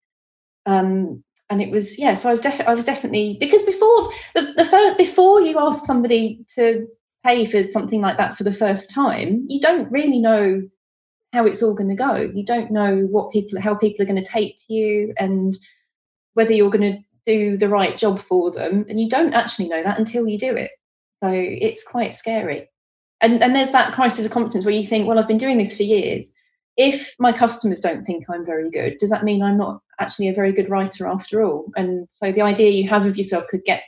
Um, 0.67 1.25
and 1.51 1.61
it 1.61 1.71
was 1.71 1.99
yeah, 1.99 2.15
so 2.15 2.31
I 2.31 2.33
was, 2.33 2.41
def- 2.41 2.67
I 2.67 2.75
was 2.75 2.85
definitely 2.85 3.37
because 3.39 3.63
before 3.63 4.11
the, 4.35 4.55
the 4.57 4.65
first 4.65 4.97
before 4.97 5.41
you 5.41 5.59
ask 5.59 5.85
somebody 5.85 6.45
to 6.55 6.87
pay 7.25 7.45
for 7.45 7.69
something 7.71 8.01
like 8.01 8.17
that 8.17 8.37
for 8.37 8.45
the 8.45 8.53
first 8.53 8.91
time, 8.91 9.45
you 9.49 9.61
don't 9.61 9.91
really 9.91 10.19
know 10.19 10.63
how 11.33 11.47
it's 11.47 11.63
all 11.63 11.75
going 11.75 11.91
to 11.91 11.95
go. 11.95 12.31
You 12.35 12.45
don't 12.45 12.71
know 12.71 13.07
what 13.11 13.33
people 13.33 13.61
how 13.61 13.75
people 13.75 14.03
are 14.03 14.07
going 14.07 14.23
to 14.23 14.31
take 14.31 14.57
to 14.57 14.73
you 14.73 15.13
and 15.19 15.57
whether 16.35 16.53
you're 16.53 16.71
going 16.71 16.93
to 16.93 16.99
do 17.27 17.57
the 17.57 17.69
right 17.69 17.97
job 17.97 18.19
for 18.19 18.51
them 18.51 18.87
and 18.89 18.99
you 18.99 19.09
don't 19.09 19.35
actually 19.35 19.69
know 19.69 19.83
that 19.83 19.99
until 19.99 20.27
you 20.27 20.39
do 20.39 20.57
it. 20.57 20.71
So 21.23 21.31
it's 21.33 21.87
quite 21.87 22.15
scary 22.15 22.69
and 23.23 23.43
and 23.43 23.55
there's 23.55 23.71
that 23.71 23.95
crisis 23.95 24.27
of 24.27 24.33
confidence 24.33 24.67
where 24.67 24.75
you 24.75 24.87
think 24.87 25.07
well 25.07 25.19
i've 25.19 25.29
been 25.29 25.39
doing 25.39 25.57
this 25.57 25.75
for 25.75 25.85
years 25.85 26.35
if 26.77 27.15
my 27.19 27.33
customers 27.33 27.81
don't 27.81 28.05
think 28.05 28.25
i'm 28.31 28.47
very 28.47 28.71
good 28.71 28.97
does 28.99 29.11
that 29.11 29.25
mean 29.25 29.43
i'm 29.43 29.59
not 29.59 29.83
actually 30.03 30.29
a 30.29 30.35
very 30.35 30.53
good 30.53 30.69
writer 30.69 31.07
after 31.07 31.43
all? 31.43 31.71
And 31.77 32.11
so 32.11 32.33
the 32.33 32.43
idea 32.43 32.71
you 32.71 32.89
have 32.89 33.07
of 33.07 33.17
yourself 33.17 33.47
could 33.47 33.65
get 33.65 33.83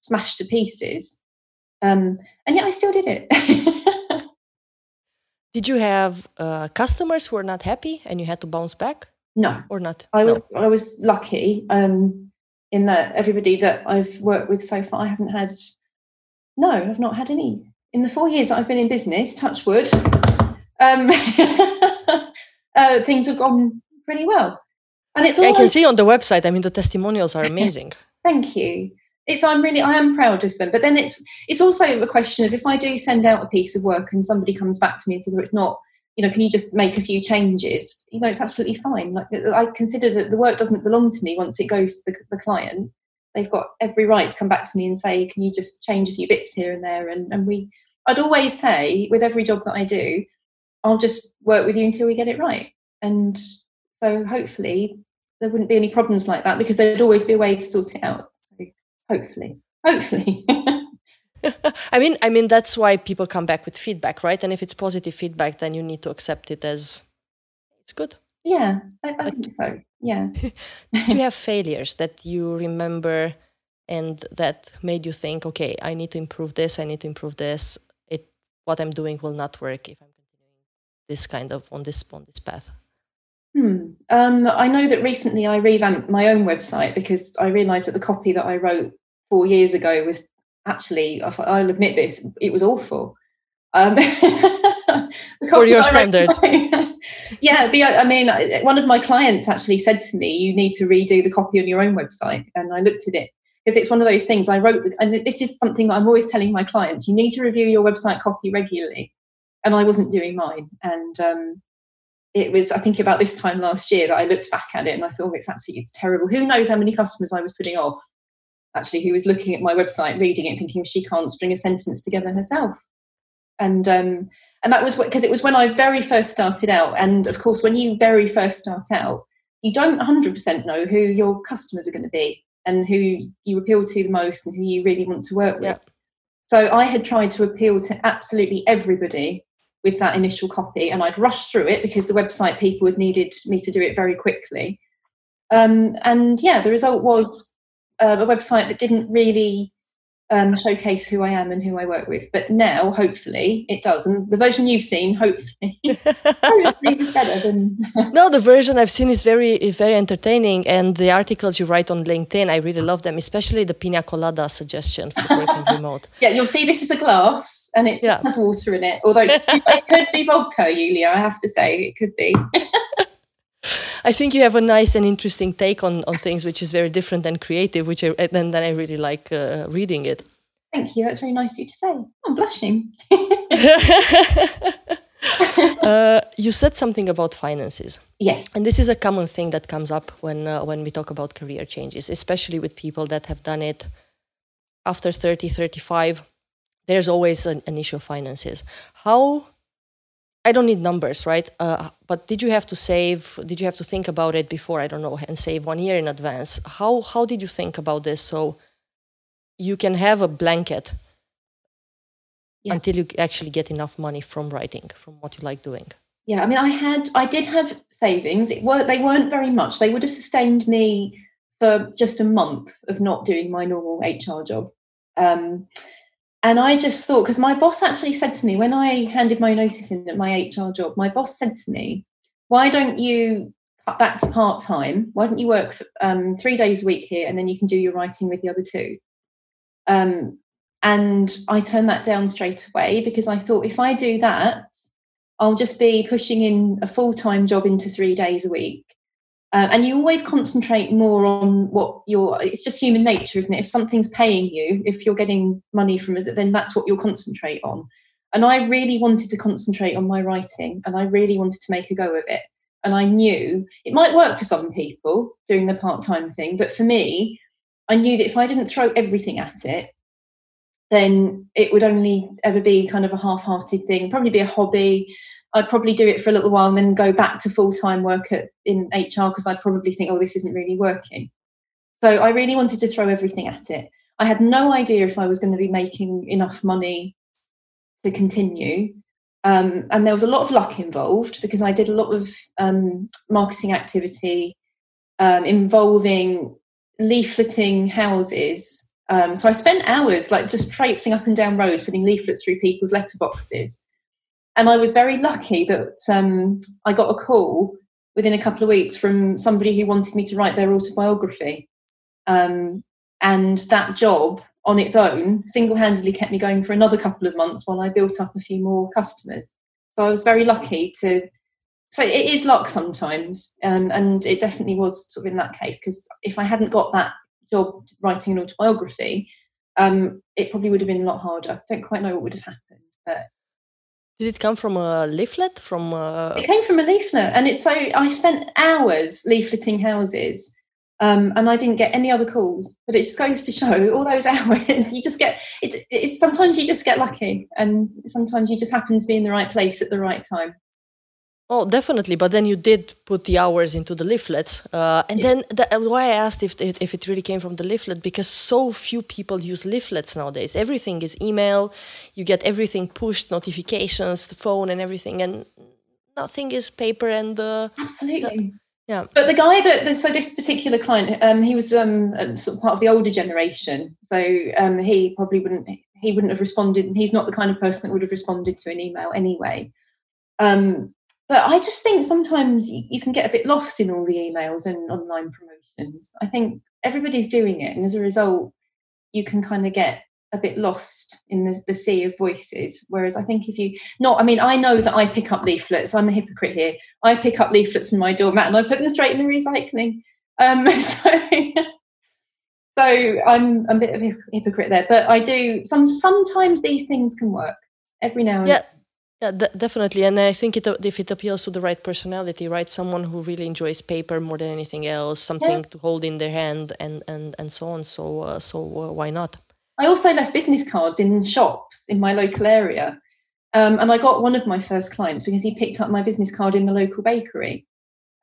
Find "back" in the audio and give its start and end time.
8.74-9.06, 34.78-34.98, 44.48-44.64, 63.46-63.64, 114.50-114.68, 233.98-234.18, 277.12-277.38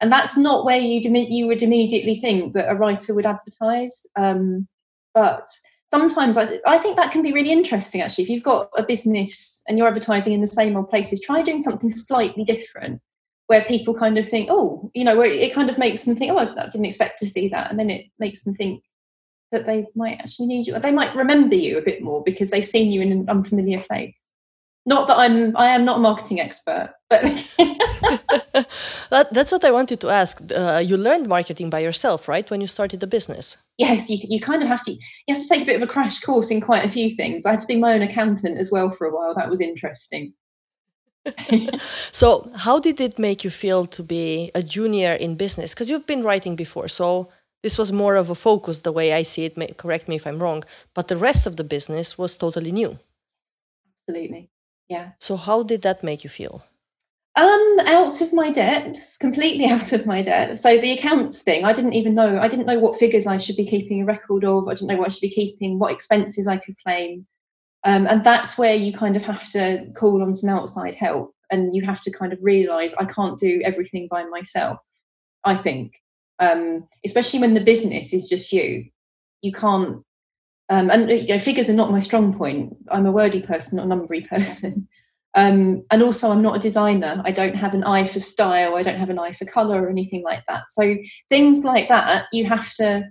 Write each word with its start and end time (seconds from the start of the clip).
and 0.01 0.11
that's 0.11 0.37
not 0.37 0.65
where 0.65 0.79
you 0.79 1.01
you 1.29 1.47
would 1.47 1.63
immediately 1.63 2.13
think 2.13 2.53
that 2.53 2.69
a 2.69 2.75
writer 2.75 3.15
would 3.15 3.25
advertise, 3.25 4.05
um, 4.15 4.67
but 5.15 5.47
sometimes 5.93 6.37
I, 6.37 6.59
I 6.65 6.77
think 6.77 6.97
that 6.97 7.11
can 7.11 7.21
be 7.21 7.33
really 7.33 7.51
interesting 7.51 8.01
actually. 8.01 8.23
If 8.23 8.29
you've 8.29 8.43
got 8.43 8.69
a 8.77 8.83
business 8.83 9.61
and 9.67 9.77
you're 9.77 9.87
advertising 9.87 10.33
in 10.33 10.41
the 10.41 10.47
same 10.47 10.75
old 10.75 10.89
places 10.89 11.19
try 11.19 11.41
doing 11.41 11.59
something 11.59 11.89
slightly 11.89 12.43
different 12.43 13.01
where 13.47 13.63
people 13.65 13.93
kind 13.93 14.17
of 14.17 14.27
think 14.27 14.47
oh 14.49 14.89
you 14.93 15.03
know 15.03 15.17
where 15.17 15.29
it 15.29 15.53
kind 15.53 15.69
of 15.69 15.77
makes 15.77 16.05
them 16.05 16.15
think 16.15 16.31
oh 16.31 16.37
i 16.37 16.45
didn't 16.65 16.85
expect 16.85 17.19
to 17.19 17.27
see 17.27 17.47
that. 17.49 17.69
And 17.69 17.79
then 17.79 17.89
it 17.89 18.05
makes 18.19 18.43
them 18.43 18.55
think 18.55 18.83
that 19.51 19.65
they 19.65 19.85
might 19.95 20.19
actually 20.19 20.47
need 20.47 20.65
you 20.65 20.75
or 20.75 20.79
they 20.79 20.93
might 20.93 21.13
remember 21.13 21.55
you 21.55 21.77
a 21.77 21.81
bit 21.83 22.01
more 22.01 22.23
because 22.23 22.49
they've 22.49 22.65
seen 22.65 22.91
you 22.91 23.01
in 23.01 23.11
an 23.11 23.29
unfamiliar 23.29 23.79
place 23.79 24.30
not 24.85 25.07
that 25.07 25.17
i'm 25.17 25.55
i 25.57 25.67
am 25.67 25.85
not 25.85 25.97
a 25.97 25.99
marketing 25.99 26.39
expert 26.39 26.93
but 27.09 27.21
that, 29.09 29.27
that's 29.31 29.51
what 29.51 29.63
i 29.63 29.71
wanted 29.71 29.99
to 29.99 30.09
ask. 30.09 30.41
Uh, 30.55 30.81
you 30.83 30.97
learned 30.97 31.27
marketing 31.27 31.69
by 31.69 31.79
yourself 31.79 32.27
right 32.27 32.49
when 32.49 32.61
you 32.61 32.67
started 32.67 32.99
the 32.99 33.07
business? 33.07 33.57
Yes 33.77 34.09
you, 34.09 34.17
you 34.23 34.39
kind 34.39 34.61
of 34.61 34.67
have 34.67 34.83
to 34.83 34.91
you 34.91 35.33
have 35.33 35.41
to 35.41 35.47
take 35.47 35.61
a 35.63 35.65
bit 35.65 35.75
of 35.75 35.81
a 35.81 35.87
crash 35.87 36.19
course 36.19 36.51
in 36.51 36.61
quite 36.61 36.85
a 36.85 36.89
few 36.89 37.15
things. 37.15 37.45
I 37.45 37.51
had 37.51 37.59
to 37.59 37.67
be 37.67 37.75
my 37.75 37.93
own 37.93 38.01
accountant 38.01 38.57
as 38.57 38.71
well 38.71 38.89
for 38.89 39.07
a 39.07 39.13
while. 39.15 39.33
That 39.35 39.49
was 39.49 39.61
interesting. 39.61 40.33
So 42.11 42.51
how 42.55 42.79
did 42.79 42.99
it 42.99 43.19
make 43.19 43.43
you 43.43 43.49
feel 43.51 43.85
to 43.85 44.03
be 44.03 44.51
a 44.55 44.63
junior 44.63 45.13
in 45.13 45.35
business? 45.35 45.73
Because 45.73 45.89
you've 45.89 46.07
been 46.07 46.23
writing 46.23 46.55
before 46.55 46.87
so 46.87 47.29
this 47.63 47.77
was 47.77 47.91
more 47.91 48.15
of 48.15 48.29
a 48.29 48.35
focus 48.35 48.81
the 48.81 48.91
way 48.91 49.13
i 49.13 49.23
see 49.23 49.45
it. 49.45 49.77
Correct 49.77 50.07
me 50.07 50.15
if 50.15 50.25
i'm 50.25 50.41
wrong 50.41 50.63
but 50.95 51.07
the 51.07 51.17
rest 51.17 51.45
of 51.45 51.55
the 51.55 51.63
business 51.63 52.17
was 52.17 52.35
totally 52.35 52.71
new. 52.71 52.97
Absolutely 53.99 54.49
yeah. 54.91 55.11
So 55.19 55.37
how 55.37 55.63
did 55.63 55.83
that 55.83 56.03
make 56.03 56.25
you 56.25 56.29
feel? 56.29 56.63
Um, 57.37 57.77
out 57.85 58.19
of 58.19 58.33
my 58.33 58.49
depth, 58.51 59.17
completely 59.21 59.65
out 59.75 59.93
of 59.93 60.05
my 60.05 60.21
depth. 60.21 60.59
So 60.59 60.77
the 60.77 60.91
accounts 60.91 61.41
thing, 61.41 61.63
I 61.63 61.71
didn't 61.71 61.93
even 61.93 62.13
know. 62.13 62.39
I 62.39 62.49
didn't 62.49 62.65
know 62.65 62.77
what 62.77 62.99
figures 62.99 63.25
I 63.25 63.37
should 63.37 63.55
be 63.55 63.65
keeping 63.65 64.01
a 64.01 64.05
record 64.05 64.43
of. 64.43 64.67
I 64.67 64.73
didn't 64.73 64.89
know 64.89 64.97
what 64.97 65.07
I 65.07 65.11
should 65.11 65.21
be 65.21 65.29
keeping, 65.29 65.79
what 65.79 65.93
expenses 65.93 66.45
I 66.45 66.57
could 66.57 66.75
claim. 66.83 67.25
Um, 67.85 68.05
and 68.05 68.21
that's 68.21 68.57
where 68.57 68.75
you 68.75 68.91
kind 68.91 69.15
of 69.15 69.23
have 69.23 69.49
to 69.51 69.87
call 69.95 70.21
on 70.21 70.33
some 70.33 70.49
outside 70.49 70.95
help, 70.95 71.33
and 71.49 71.73
you 71.73 71.83
have 71.83 72.01
to 72.01 72.11
kind 72.11 72.33
of 72.33 72.39
realise 72.41 72.93
I 72.95 73.05
can't 73.05 73.39
do 73.39 73.61
everything 73.63 74.09
by 74.11 74.25
myself. 74.25 74.79
I 75.45 75.55
think, 75.55 75.93
um, 76.39 76.85
especially 77.05 77.39
when 77.39 77.53
the 77.53 77.61
business 77.61 78.13
is 78.13 78.27
just 78.27 78.51
you, 78.51 78.85
you 79.41 79.53
can't 79.53 80.03
um, 80.71 80.89
and 80.89 81.11
you 81.11 81.27
know, 81.27 81.37
figures 81.37 81.69
are 81.69 81.73
not 81.73 81.91
my 81.91 81.99
strong 81.99 82.33
point. 82.33 82.77
I'm 82.89 83.05
a 83.05 83.11
wordy 83.11 83.41
person, 83.41 83.75
not 83.75 83.87
a 83.87 83.89
numbery 83.89 84.25
person. 84.29 84.87
Um, 85.35 85.83
and 85.91 86.01
also, 86.01 86.31
I'm 86.31 86.41
not 86.41 86.55
a 86.55 86.59
designer. 86.59 87.21
I 87.25 87.31
don't 87.31 87.55
have 87.55 87.73
an 87.73 87.83
eye 87.83 88.05
for 88.05 88.19
style. 88.19 88.75
I 88.75 88.81
don't 88.81 88.97
have 88.97 89.09
an 89.09 89.19
eye 89.19 89.33
for 89.33 89.43
color 89.43 89.83
or 89.83 89.89
anything 89.89 90.23
like 90.23 90.45
that. 90.47 90.69
So 90.69 90.95
things 91.27 91.65
like 91.65 91.89
that, 91.89 92.27
you 92.31 92.45
have 92.45 92.73
to 92.75 93.03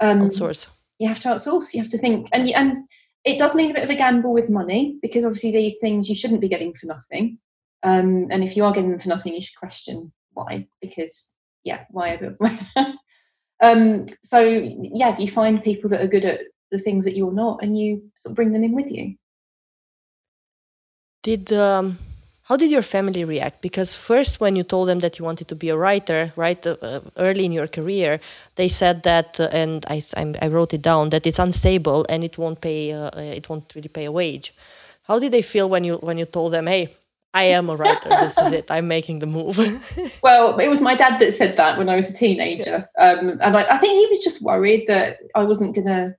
um, 0.00 0.22
outsource. 0.22 0.68
You 0.98 1.08
have 1.08 1.20
to 1.20 1.28
outsource. 1.28 1.74
You 1.74 1.82
have 1.82 1.90
to 1.90 1.98
think, 1.98 2.30
and 2.32 2.48
and 2.50 2.88
it 3.24 3.38
does 3.38 3.54
mean 3.54 3.70
a 3.70 3.74
bit 3.74 3.84
of 3.84 3.90
a 3.90 3.94
gamble 3.94 4.32
with 4.32 4.48
money 4.48 4.96
because 5.02 5.26
obviously 5.26 5.52
these 5.52 5.76
things 5.78 6.08
you 6.08 6.14
shouldn't 6.14 6.40
be 6.40 6.48
getting 6.48 6.72
for 6.72 6.86
nothing. 6.86 7.36
Um, 7.82 8.28
and 8.30 8.42
if 8.42 8.56
you 8.56 8.64
are 8.64 8.72
getting 8.72 8.90
them 8.90 8.98
for 8.98 9.10
nothing, 9.10 9.34
you 9.34 9.42
should 9.42 9.56
question 9.56 10.10
why. 10.32 10.66
Because 10.80 11.34
yeah, 11.64 11.84
why? 11.90 12.18
um, 13.62 14.06
so 14.22 14.40
yeah, 14.40 15.18
you 15.18 15.28
find 15.28 15.62
people 15.62 15.90
that 15.90 16.00
are 16.00 16.08
good 16.08 16.24
at 16.24 16.40
the 16.70 16.78
things 16.78 17.04
that 17.04 17.16
you're 17.16 17.32
not 17.32 17.62
and 17.62 17.78
you 17.78 18.02
sort 18.16 18.32
of 18.32 18.36
bring 18.36 18.52
them 18.52 18.64
in 18.64 18.72
with 18.72 18.90
you 18.90 19.14
did 21.22 21.52
um, 21.52 21.98
how 22.42 22.56
did 22.56 22.70
your 22.70 22.82
family 22.82 23.24
react 23.24 23.60
because 23.60 23.94
first 23.94 24.40
when 24.40 24.56
you 24.56 24.62
told 24.62 24.88
them 24.88 25.00
that 25.00 25.18
you 25.18 25.24
wanted 25.24 25.48
to 25.48 25.54
be 25.54 25.68
a 25.68 25.76
writer 25.76 26.32
right 26.36 26.66
uh, 26.66 26.76
uh 26.82 27.00
early 27.16 27.44
in 27.44 27.52
your 27.52 27.68
career 27.68 28.20
they 28.56 28.68
said 28.68 29.02
that 29.02 29.38
uh, 29.40 29.48
and 29.52 29.84
I, 29.88 30.02
I 30.40 30.48
wrote 30.48 30.72
it 30.74 30.82
down 30.82 31.10
that 31.10 31.26
it's 31.26 31.38
unstable 31.38 32.06
and 32.08 32.24
it 32.24 32.38
won't 32.38 32.60
pay 32.60 32.92
uh, 32.92 33.10
uh, 33.16 33.34
it 33.38 33.48
won't 33.48 33.74
really 33.74 33.88
pay 33.88 34.04
a 34.06 34.12
wage 34.12 34.54
how 35.02 35.18
did 35.18 35.32
they 35.32 35.42
feel 35.42 35.68
when 35.68 35.84
you 35.84 35.96
when 35.96 36.18
you 36.18 36.26
told 36.26 36.52
them 36.52 36.66
hey 36.66 36.90
I 37.34 37.44
am 37.44 37.68
a 37.68 37.76
writer. 37.76 38.08
this 38.08 38.38
is 38.38 38.52
it. 38.52 38.70
I'm 38.70 38.88
making 38.88 39.18
the 39.18 39.26
move. 39.26 39.58
well, 40.22 40.56
it 40.58 40.68
was 40.68 40.80
my 40.80 40.94
dad 40.94 41.18
that 41.18 41.32
said 41.32 41.56
that 41.56 41.76
when 41.76 41.88
I 41.88 41.94
was 41.94 42.10
a 42.10 42.14
teenager, 42.14 42.88
um, 42.98 43.38
and 43.42 43.56
I, 43.56 43.64
I, 43.74 43.78
think 43.78 43.92
he 43.92 44.06
was 44.08 44.18
just 44.18 44.42
worried 44.42 44.86
that 44.88 45.18
I 45.34 45.44
wasn't 45.44 45.74
going 45.74 45.86
to 45.88 46.16